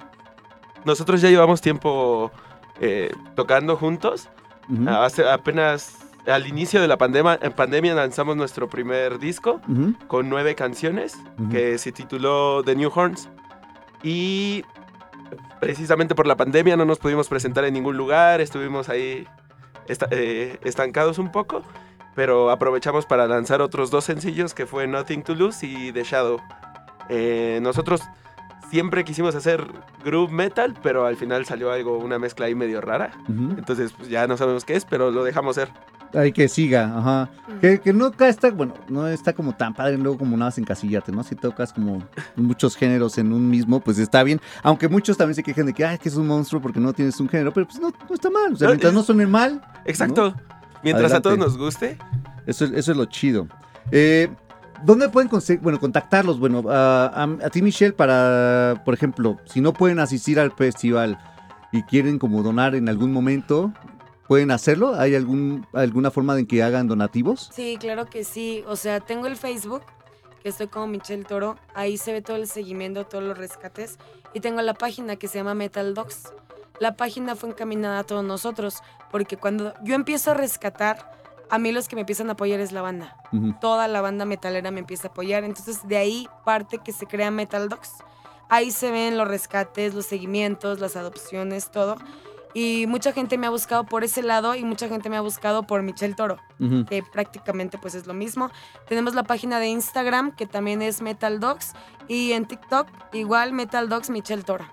[0.84, 2.32] Nosotros ya llevamos tiempo
[2.80, 4.30] eh, tocando juntos.
[4.70, 9.62] Ujú, Hace apenas al inicio de la pandemia, en pandemia lanzamos nuestro primer disco
[10.08, 11.18] con nueve canciones
[11.52, 13.30] que se tituló The New Horns.
[14.04, 14.64] Y
[15.60, 19.28] precisamente por la pandemia no nos pudimos presentar en ningún lugar, estuvimos ahí
[19.88, 21.62] esta- eh, estancados un poco,
[22.16, 26.40] pero aprovechamos para lanzar otros dos sencillos que fue Nothing to Lose y The Shadow.
[27.10, 28.02] Eh, nosotros
[28.72, 29.66] siempre quisimos hacer
[30.04, 33.12] groove metal, pero al final salió algo, una mezcla ahí medio rara.
[33.28, 35.70] Entonces pues, ya no sabemos qué es, pero lo dejamos ser.
[36.16, 37.30] Hay que siga, ajá.
[37.62, 41.12] Que, que nunca está, bueno, no está como tan padre luego como nada más encasillarte,
[41.12, 41.24] ¿no?
[41.24, 42.04] Si tocas como
[42.36, 44.40] muchos géneros en un mismo, pues está bien.
[44.64, 47.20] Aunque muchos también se quejen de que, ay, que es un monstruo porque no tienes
[47.20, 48.54] un género, pero pues no, no está mal.
[48.54, 50.34] O sea, No, mientras no suene mal, Exacto.
[50.84, 51.98] Mientras a todos nos guste,
[52.46, 53.48] eso, es- eso es lo chido.
[53.92, 54.30] Eh,
[54.84, 56.38] ¿Dónde pueden conse- bueno, contactarlos?
[56.40, 61.18] Bueno, a, a- a ti, Michelle, para, por ejemplo, si no pueden asistir al festival
[61.72, 63.72] y quieren como donar en algún momento,
[64.28, 64.96] ¿pueden hacerlo?
[64.96, 67.50] ¿Hay algún, alguna forma de que hagan donativos?
[67.54, 68.64] Sí, claro que sí.
[68.68, 69.84] O sea, tengo el Facebook,
[70.42, 71.58] que estoy como Michelle Toro.
[71.74, 73.98] Ahí se ve todo el seguimiento, todos los rescates.
[74.34, 76.34] Y tengo la página que se llama Metal Dogs.
[76.80, 81.16] La página fue encaminada a todos nosotros, porque cuando yo empiezo a rescatar,
[81.50, 83.16] a mí los que me empiezan a apoyar es la banda.
[83.62, 85.44] Toda la banda metalera me empieza a apoyar.
[85.44, 87.92] Entonces, de ahí parte que se crea Metal Dogs.
[88.50, 91.98] Ahí se ven los rescates, los seguimientos, las adopciones, todo.
[92.56, 95.64] Y mucha gente me ha buscado por ese lado y mucha gente me ha buscado
[95.64, 96.38] por Michelle Toro
[96.90, 98.50] que prácticamente pues es lo mismo.
[98.88, 101.74] Tenemos la página de Instagram que también es Metal Dogs
[102.08, 104.66] y en TikTok igual Metal Dogs Michelle Toro.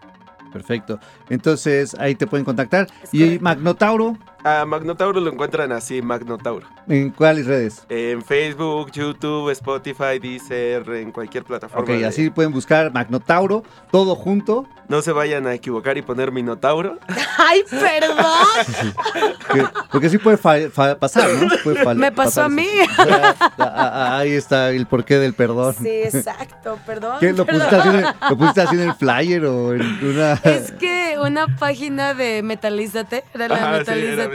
[0.52, 1.00] Perfecto.
[1.28, 2.86] Entonces ahí te pueden contactar.
[3.02, 3.42] Es Y correcto.
[3.42, 6.66] Magnotauro, A Magnotauro lo encuentran así, Magnotauro.
[6.88, 7.86] ¿En cuáles redes?
[7.88, 11.82] En Facebook, YouTube, Spotify, Deezer, en cualquier plataforma.
[11.84, 13.62] Ok, de- así pueden buscar Magnotauro,
[13.92, 14.66] todo junto.
[14.88, 16.98] No se vayan a equivocar y poner Minotauro.
[17.38, 19.24] ¡Ay, perdón!
[19.52, 21.48] que- porque sí puede pasar, ¿no?
[21.62, 22.68] Puede Me pasó pasar a mí.
[22.98, 25.74] Ah, ah, Ahí está el porqué del perdón.
[25.80, 27.18] Sí, exacto, perdón.
[27.20, 27.32] ¿Qué?
[27.32, 30.32] ¿Lo pusiste, así en el, ¿Lo pusiste así en el flyer o en una...?
[30.44, 34.31] Es que una página de Metalízate, era la sí, era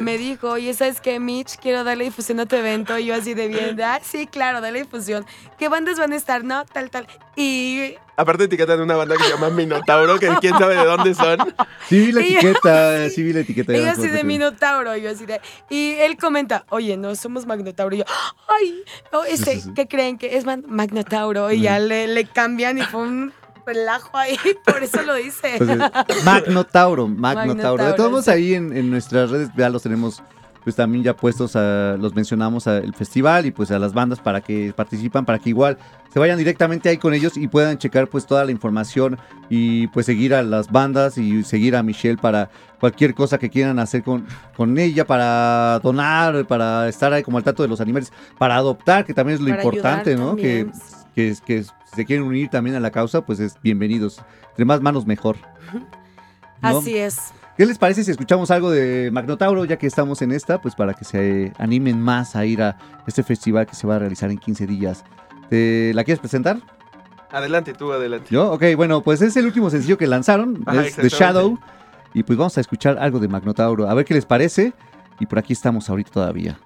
[0.00, 1.56] Me dijo, oye, ¿sabes qué, Mitch?
[1.56, 2.98] Quiero darle difusión a tu evento.
[2.98, 5.24] Y yo así de bien, ah, sí, claro, dale difusión.
[5.58, 6.44] ¿Qué bandas van a estar?
[6.44, 7.06] No, tal, tal.
[7.36, 11.38] Y Aparte etiquetan una banda que se llama Minotauro, que quién sabe de dónde son.
[11.88, 13.72] Sí vi la Y- itiqueta, sí vi la etiqueta.
[13.72, 15.40] me ella así de Minotauro, y yo así de...
[15.68, 17.94] Y él comenta, oye, no, somos Magnotauro.
[17.94, 18.04] Y yo,
[18.48, 18.82] ay,
[19.12, 19.74] oh, este, Sí, sí, sí.
[19.74, 20.16] ¿qué creen?
[20.18, 21.52] Que es Magnotauro.
[21.52, 23.32] Y ya le, le cambian y fue un
[23.66, 25.56] relajo ahí, por eso lo dice.
[25.56, 25.90] Entonces,
[26.24, 27.84] Magnotauro, Magnotauro.
[27.84, 28.30] De todos sí.
[28.30, 30.22] ahí en, en nuestras redes ya los tenemos,
[30.64, 34.40] pues también ya puestos, a, los mencionamos al festival y pues a las bandas para
[34.40, 35.76] que participan, para que igual
[36.12, 39.18] se vayan directamente ahí con ellos y puedan checar pues toda la información
[39.50, 42.48] y pues seguir a las bandas y seguir a Michelle para
[42.80, 44.26] cualquier cosa que quieran hacer con,
[44.56, 49.04] con ella, para donar, para estar ahí como al tanto de los animales, para adoptar,
[49.04, 50.36] que también es lo Para importante, ¿no?
[50.36, 50.68] Que,
[51.14, 54.22] que, que si se quieren unir también a la causa, pues es bienvenidos.
[54.50, 55.36] Entre más manos mejor.
[55.72, 55.86] ¿no?
[56.60, 57.32] Así es.
[57.56, 60.92] ¿Qué les parece si escuchamos algo de Magnotauro, ya que estamos en esta, pues para
[60.92, 62.76] que se animen más a ir a
[63.06, 65.04] este festival que se va a realizar en 15 días?
[65.48, 66.58] ¿Te la quieres presentar?
[67.30, 68.28] Adelante, tú, adelante.
[68.30, 68.52] ¿Yo?
[68.52, 71.08] Ok, bueno, pues es el último sencillo que lanzaron, Ajá, es The.
[71.08, 71.58] Shadow,
[72.12, 74.74] y pues vamos a escuchar algo de Magnotauro, a ver qué les parece,
[75.18, 76.58] y por aquí estamos ahorita todavía.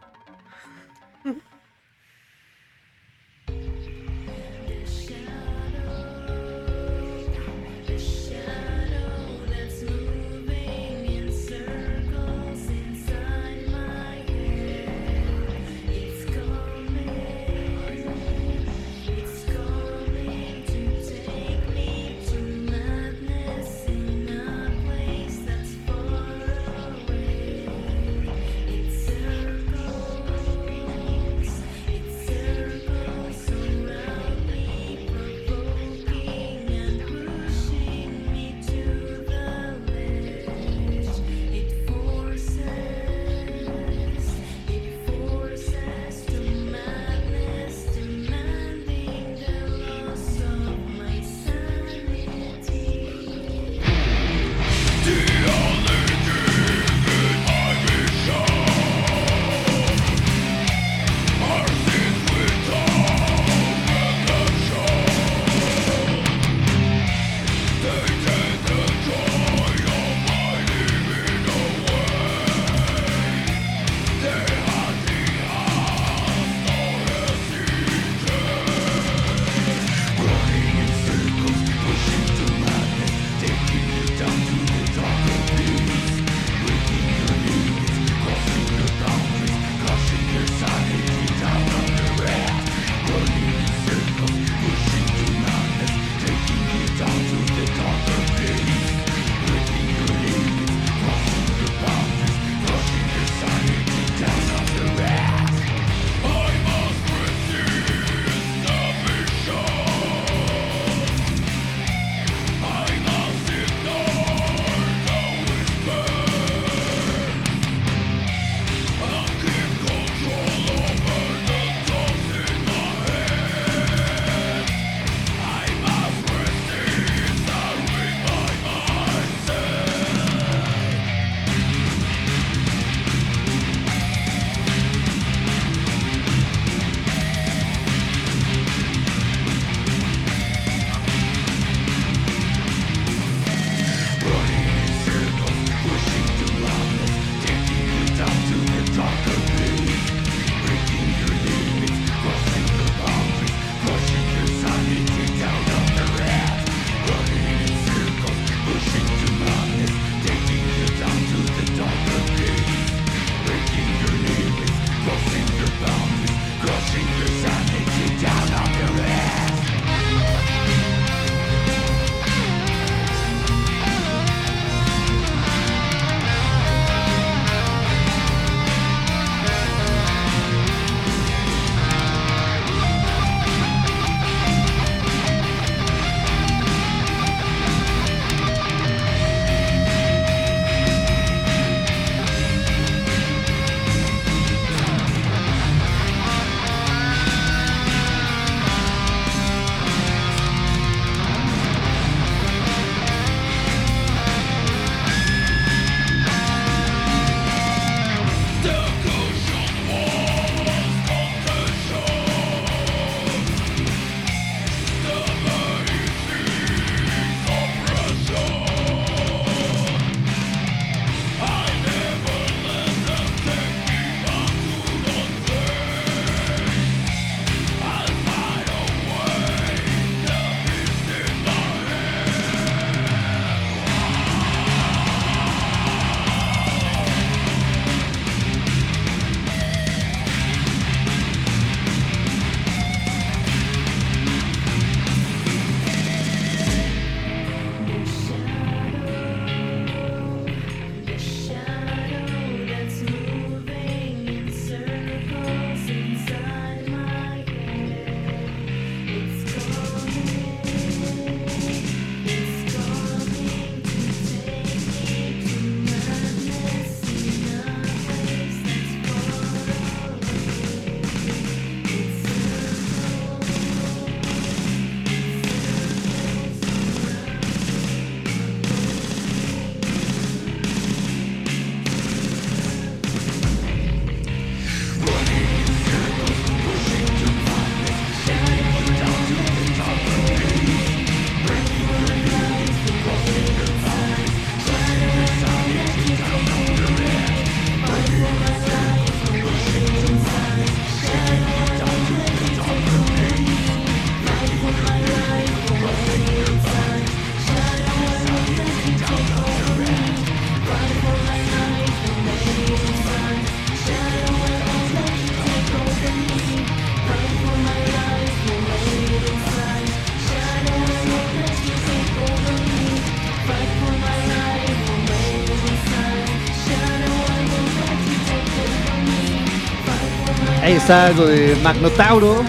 [330.90, 332.42] Está algo de Magnotauro.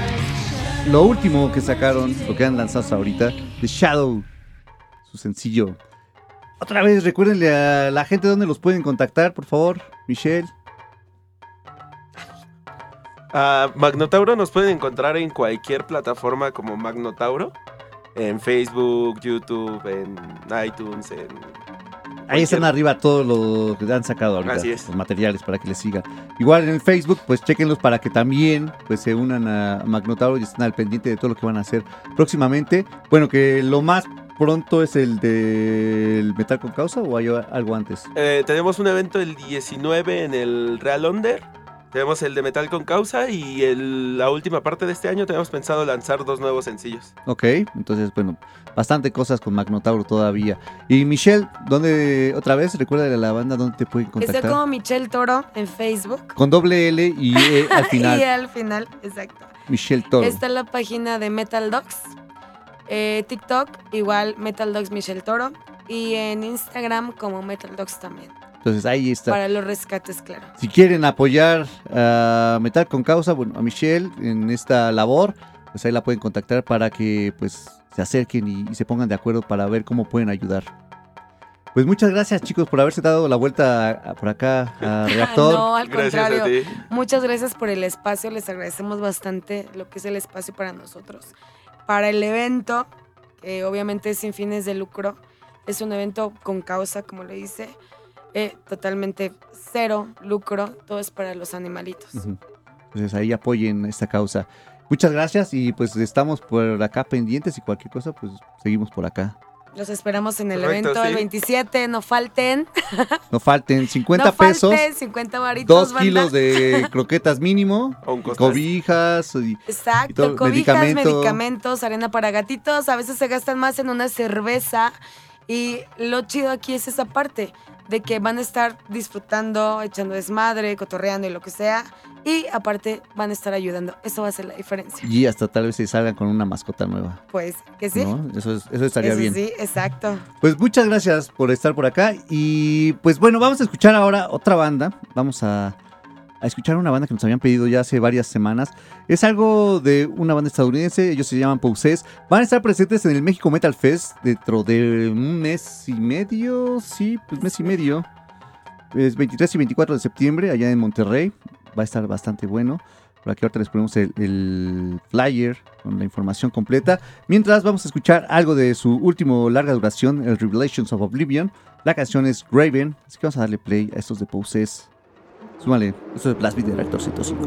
[0.87, 3.29] Lo último que sacaron, lo que han lanzado ahorita,
[3.61, 4.23] The Shadow,
[5.11, 5.77] su sencillo.
[6.59, 10.47] Otra vez, recuérdenle a la gente dónde los pueden contactar, por favor, Michelle.
[13.31, 17.53] A Magnotauro nos pueden encontrar en cualquier plataforma como Magnotauro.
[18.15, 20.15] En Facebook, YouTube, en
[20.65, 21.27] iTunes, en...
[22.31, 24.87] Ahí están arriba todo lo que han sacado ahorita, Así es.
[24.87, 26.03] los materiales para que les sigan.
[26.39, 30.43] Igual en el Facebook, pues chequenlos para que también pues se unan a Magnotauro y
[30.43, 31.83] estén al pendiente de todo lo que van a hacer
[32.15, 32.85] próximamente.
[33.09, 34.05] Bueno, que lo más
[34.37, 38.03] pronto es el del Metal con Causa o hay algo antes.
[38.15, 41.43] Eh, tenemos un evento el 19 en el Real Under.
[41.91, 45.49] Tenemos el de Metal con Causa y el- la última parte de este año tenemos
[45.49, 47.13] pensado lanzar dos nuevos sencillos.
[47.25, 47.43] Ok,
[47.75, 48.37] entonces, bueno,
[48.75, 50.59] bastante cosas con Magnotauro todavía.
[50.87, 52.75] Y Michelle, ¿dónde otra vez?
[52.75, 54.51] Recuerda de la banda dónde te pueden Estoy contactar.
[54.51, 56.33] como Michelle Toro en Facebook.
[56.35, 58.21] Con doble L y E al y final.
[58.23, 59.45] al final, exacto.
[59.67, 60.27] Michelle Toro.
[60.27, 61.97] Está la página de Metal Dogs.
[62.87, 65.51] Eh, TikTok, igual Metal Dogs Michelle Toro.
[65.87, 68.31] Y en Instagram como Metal Dogs también.
[68.57, 69.31] Entonces ahí está.
[69.31, 70.45] Para los rescates, claro.
[70.57, 75.33] Si quieren apoyar a Metal con Causa, bueno, a Michelle en esta labor,
[75.71, 79.15] pues ahí la pueden contactar para que pues se acerquen y, y se pongan de
[79.15, 80.63] acuerdo para ver cómo pueden ayudar.
[81.73, 85.53] Pues muchas gracias chicos por haberse dado la vuelta por acá a Reactor.
[85.53, 86.43] no, al Gracias contrario.
[86.43, 86.69] a ti.
[86.89, 91.27] Muchas gracias por el espacio, les agradecemos bastante lo que es el espacio para nosotros.
[91.87, 92.87] Para el evento,
[93.41, 95.15] que obviamente es sin fines de lucro,
[95.65, 97.69] es un evento con causa, como le dice,
[98.33, 102.13] eh, totalmente cero lucro, todo es para los animalitos.
[102.15, 102.37] Ujú.
[102.87, 104.45] Entonces ahí apoyen esta causa.
[104.91, 109.37] Muchas gracias y pues estamos por acá pendientes y cualquier cosa pues seguimos por acá.
[109.73, 111.15] Los esperamos en el Correcto, evento el sí.
[111.15, 112.67] 27, no falten.
[113.31, 115.79] No falten 50 no pesos, falten, 50 varitos.
[115.79, 116.03] 2 banda.
[116.03, 117.95] kilos de croquetas mínimo,
[118.35, 121.09] cobijas y Exacto, y todo, cobijas, medicamento.
[121.09, 122.89] medicamentos, arena para gatitos.
[122.89, 124.91] A veces se gastan más en una cerveza.
[125.47, 127.53] Y lo chido aquí es esa parte
[127.91, 131.83] de que van a estar disfrutando, echando desmadre, cotorreando y lo que sea.
[132.23, 133.95] Y aparte van a estar ayudando.
[134.03, 135.07] Eso va a ser la diferencia.
[135.07, 137.19] y hasta tal vez se salgan con una mascota nueva.
[137.31, 138.03] Pues que sí.
[138.05, 138.27] ¿no?
[138.37, 139.33] Eso, es- eso estaría Eso bien.
[139.33, 140.17] sí, exacto.
[140.39, 142.13] Pues muchas gracias por estar por acá.
[142.29, 144.91] Y pues bueno, vamos a escuchar ahora otra banda.
[145.13, 145.75] Vamos a,
[146.41, 148.71] a escuchar una banda que nos habían pedido ya hace varias semanas.
[149.07, 151.11] Es algo de una banda estadounidense.
[151.11, 152.03] Ellos se llaman Poses.
[152.29, 156.79] Van a estar presentes en el México Metal Fest dentro de un mes y medio.
[156.81, 158.03] Sí, pues mes y medio.
[158.95, 161.31] Es 23 y 24 de septiembre allá en Monterrey.
[161.77, 162.79] Va a estar bastante bueno.
[163.23, 166.99] Por aquí ahorita les ponemos el, flyer con la información completa.
[167.27, 171.51] Mientras vamos a escuchar algo de su último larga duración, el Revelations of Oblivion.
[171.83, 174.89] La canción es Graven, así que vamos a darle play a estos de Poses.
[175.63, 177.45] Súmale, esto es Blast Beat de Reactor 105.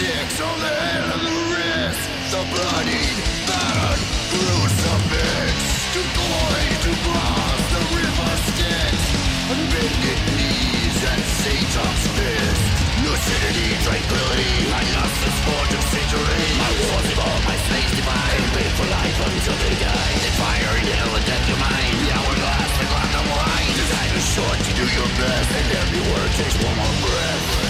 [0.00, 2.02] sticks on the head and the wrist.
[2.32, 4.02] The bloodied, battered
[4.32, 5.56] crucifix
[5.92, 8.96] To glory, to cross the river Styx
[9.52, 12.64] And bended knees and Satan's fist.
[13.04, 18.74] Lucidity, tranquility, I lost the sport of centuries My wars evolve, my slaves divine Live
[18.78, 22.72] for life until they die They fire in hell and death your mind The hourglass,
[22.78, 23.76] the clock, the wine
[24.20, 25.50] is short to do your best.
[25.50, 27.69] And every word takes one more breath.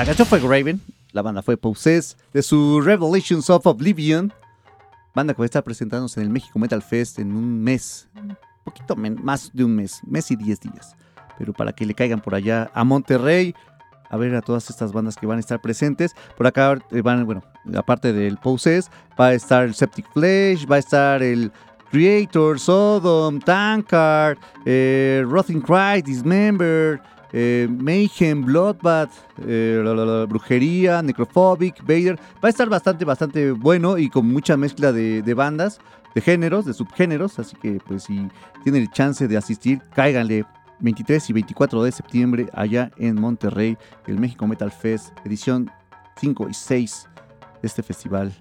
[0.00, 0.80] La canción fue Graven.
[1.12, 2.16] La banda fue Possess.
[2.32, 4.32] De su Revelations of Oblivion.
[5.14, 8.08] Banda que va a estar presentándose en el México Metal Fest en un mes.
[8.14, 10.00] Un poquito más de un mes.
[10.06, 10.96] Mes y 10 días.
[11.36, 13.54] Pero para que le caigan por allá a Monterrey.
[14.08, 16.12] A ver a todas estas bandas que van a estar presentes.
[16.34, 17.42] Por acá eh, van, bueno,
[17.76, 18.90] aparte del Possess,
[19.20, 21.52] va a estar el Septic Flesh, va a estar el
[21.90, 29.10] Creator, Sodom, Tankard, eh, Rotting Cry, Dismember, eh, Mayhem, Bloodbath,
[29.46, 32.18] eh, la, Brujería, Necrophobic, Vader.
[32.42, 35.80] Va a estar bastante, bastante bueno y con mucha mezcla de, de bandas,
[36.14, 37.38] de géneros, de subgéneros.
[37.38, 38.28] Así que, pues, si
[38.62, 40.44] tienen el chance de asistir, cáiganle.
[40.82, 43.76] 23 y 24 de septiembre allá en Monterrey,
[44.06, 45.70] el México Metal Fest, edición
[46.16, 47.08] 5 y 6
[47.60, 48.32] de este festival.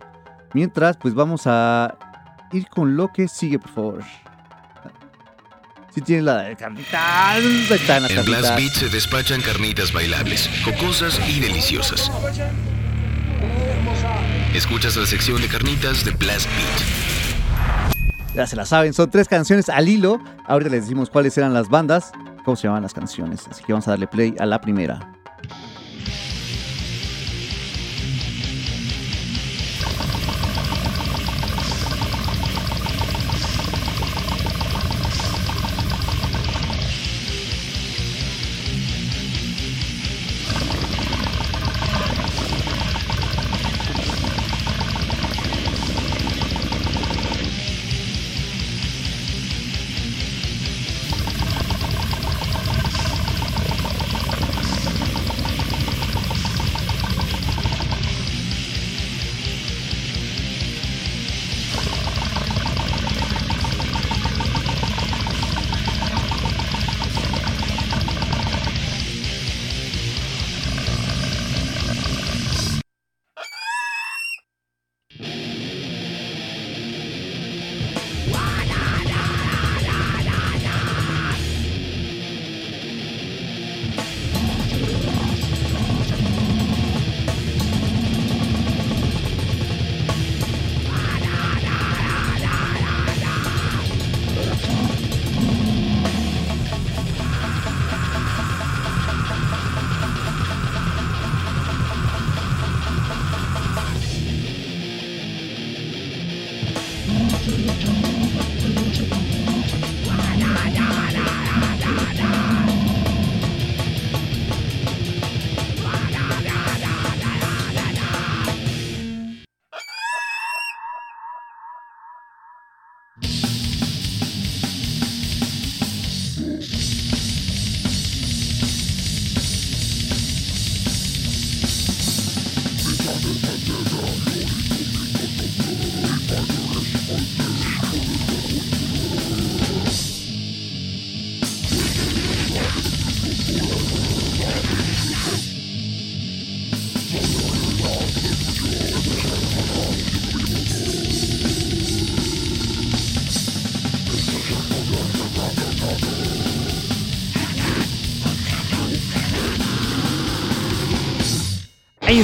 [0.54, 1.98] Mientras, pues vamos a
[2.52, 4.04] ir con lo que sigue, por favor.
[5.94, 8.56] Si tiene la de carnitas, están las En Blast.
[8.56, 12.12] Beat se despachan carnitas bailables, jocosas y deliciosas.
[14.54, 17.96] Escuchas la sección de carnitas de Blast Beat.
[18.36, 20.22] Ya se la saben, son tres canciones al hilo.
[20.46, 22.12] Ahorita les decimos cuáles eran las bandas,
[22.46, 23.48] cómo se llamaban las canciones.
[23.50, 25.14] Así que vamos a darle play a la primera.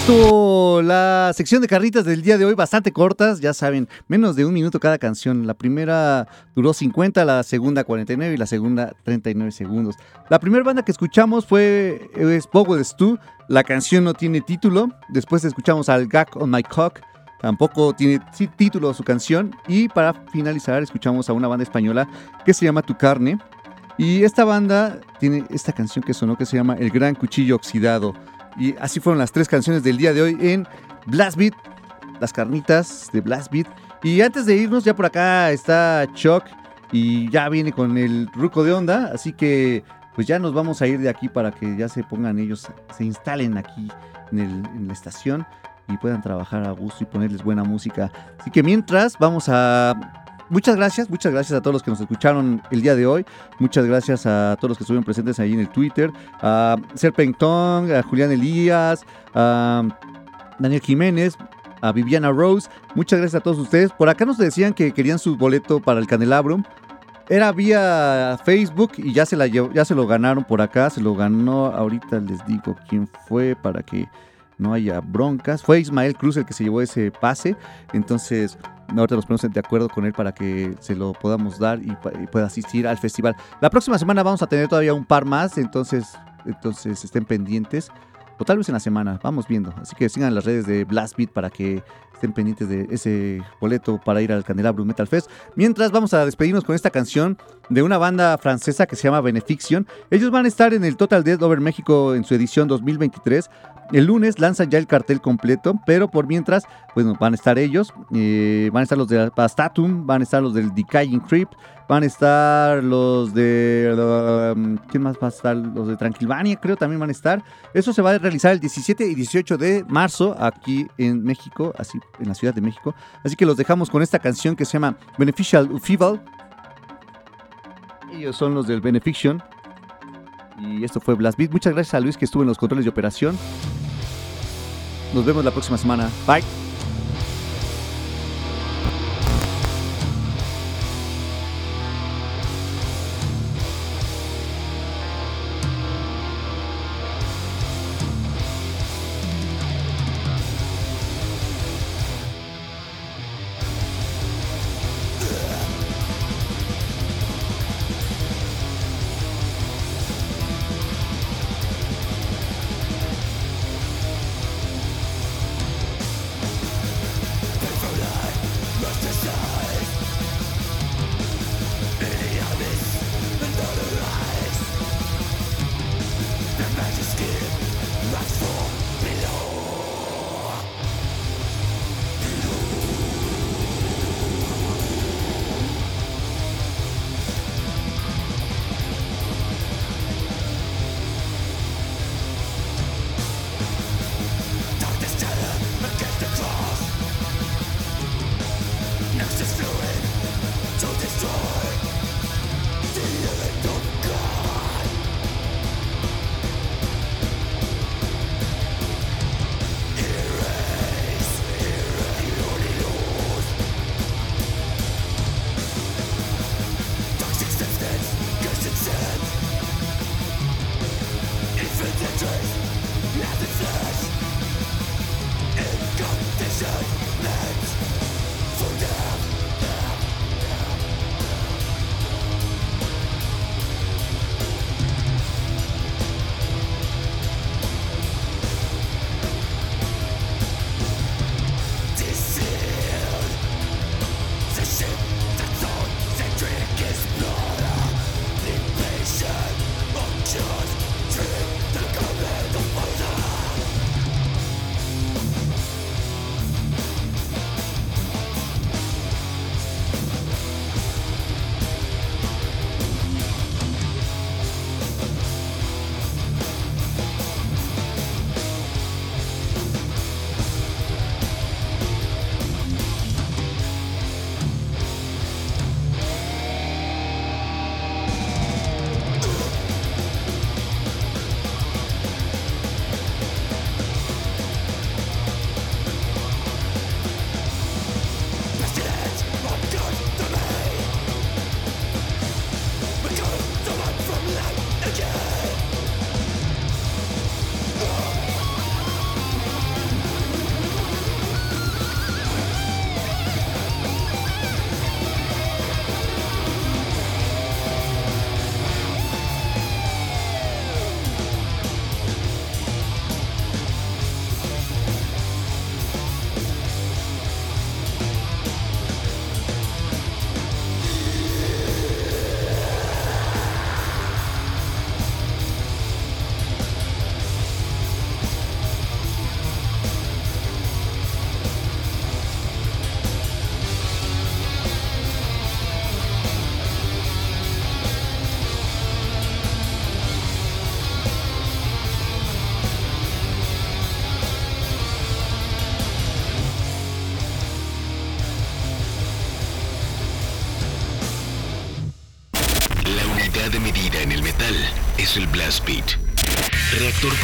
[0.07, 4.45] Estuvo la sección de carnitas del día de hoy, bastante cortas, ya saben, menos de
[4.45, 5.48] un minuto cada canción.
[5.48, 9.95] La primera duró 50, la segunda 49 y la segunda 39 segundos.
[10.30, 13.18] La primera banda que escuchamos fue es Powell Stew,
[13.48, 14.90] la canción no tiene título.
[15.10, 16.99] Después escuchamos al Gag on My Cock,
[17.41, 18.22] tampoco tiene
[18.57, 19.56] título su canción.
[19.68, 22.07] Y para finalizar escuchamos a una banda española
[22.45, 23.40] que se llama Tu Carne.
[23.98, 28.14] Y esta banda tiene esta canción que sonó que se llama El Gran Cuchillo Oxidado.
[28.57, 30.68] Y así fueron las tres canciones del día de hoy en
[31.06, 31.53] Blast Beat,
[32.19, 33.68] las carnitas de Blast Beat.
[34.03, 36.44] Y antes de irnos, ya por acá está Chuck
[36.91, 39.11] y ya viene con el ruco de onda.
[39.14, 39.84] Así que
[40.15, 43.03] pues ya nos vamos a ir de aquí para que ya se pongan ellos, se
[43.03, 43.91] instalen aquí
[44.32, 45.45] en, en la estación
[45.88, 48.11] y puedan trabajar a gusto y ponerles buena música.
[48.40, 50.24] Así que mientras vamos a...
[50.49, 53.26] Muchas gracias, muchas gracias a todos los que nos escucharon el día de hoy.
[53.57, 56.11] Muchas gracias a todos los que estuvieron presentes ahí en el Twitter.
[56.39, 59.03] A Serpentón, a Julián Elías,
[59.34, 59.84] a
[60.59, 61.35] Daniel Jiménez,
[61.81, 62.69] a Viviana Rose.
[62.93, 63.91] Muchas gracias a todos ustedes.
[63.91, 66.63] Por acá nos decían que querían su boleto para el Candelabrum.
[67.27, 70.91] Era vía Facebook y ya se, la ya se lo ganaron por acá.
[70.91, 74.07] Se lo ganó, ahorita les digo quién fue para que
[74.57, 75.64] no haya broncas.
[75.64, 77.56] Fue Ismael Cruz el que se llevó ese pase.
[77.94, 78.57] Entonces,
[78.90, 81.95] ahorita nos ponemos de acuerdo con él para que se lo podamos dar y,
[82.32, 83.36] pueda asistir al festival.
[83.61, 85.57] La próxima semana vamos a tener todavía un par más.
[85.57, 87.90] Entonces, entonces estén pendientes.
[88.38, 89.73] O tal vez en la semana, vamos viendo.
[89.82, 91.82] Así que sigan las redes de Blast Beat para que
[92.15, 95.30] estén pendientes de ese boleto para ir al Candelabrum Metal Fest.
[95.56, 97.38] Mientras vamos a despedirnos con esta canción
[97.69, 99.88] de una banda francesa que se llama Benefiction.
[100.10, 103.49] Ellos van a estar en el Total Dead Over México en su edición 2023.
[103.91, 106.64] El lunes lanzan ya el cartel completo, pero por mientras,
[106.95, 110.41] bueno, van a estar ellos, eh, van a estar los de Pastatum, van a estar
[110.41, 111.53] los del Decaying Crypt,
[111.88, 114.53] van a estar los de...
[114.56, 115.56] um, ¿Quién más va a estar?
[115.56, 117.44] Los de Tranquilvania, creo, también van a estar.
[117.74, 121.99] Eso se va a realizar el 17 y 18 de marzo aquí en México, así
[122.20, 122.95] en la Ciudad de México.
[123.24, 126.20] Así que los dejamos con esta canción que se llama Beneficial Feeble.
[128.12, 129.44] Ellos son los del Benefiction.
[130.60, 131.52] Y esto fue Blast Beat.
[131.52, 133.38] Muchas gracias a Luis que estuvo en los controles de operación.
[135.14, 136.10] Nos vemos la próxima semana.
[136.27, 136.44] Bye.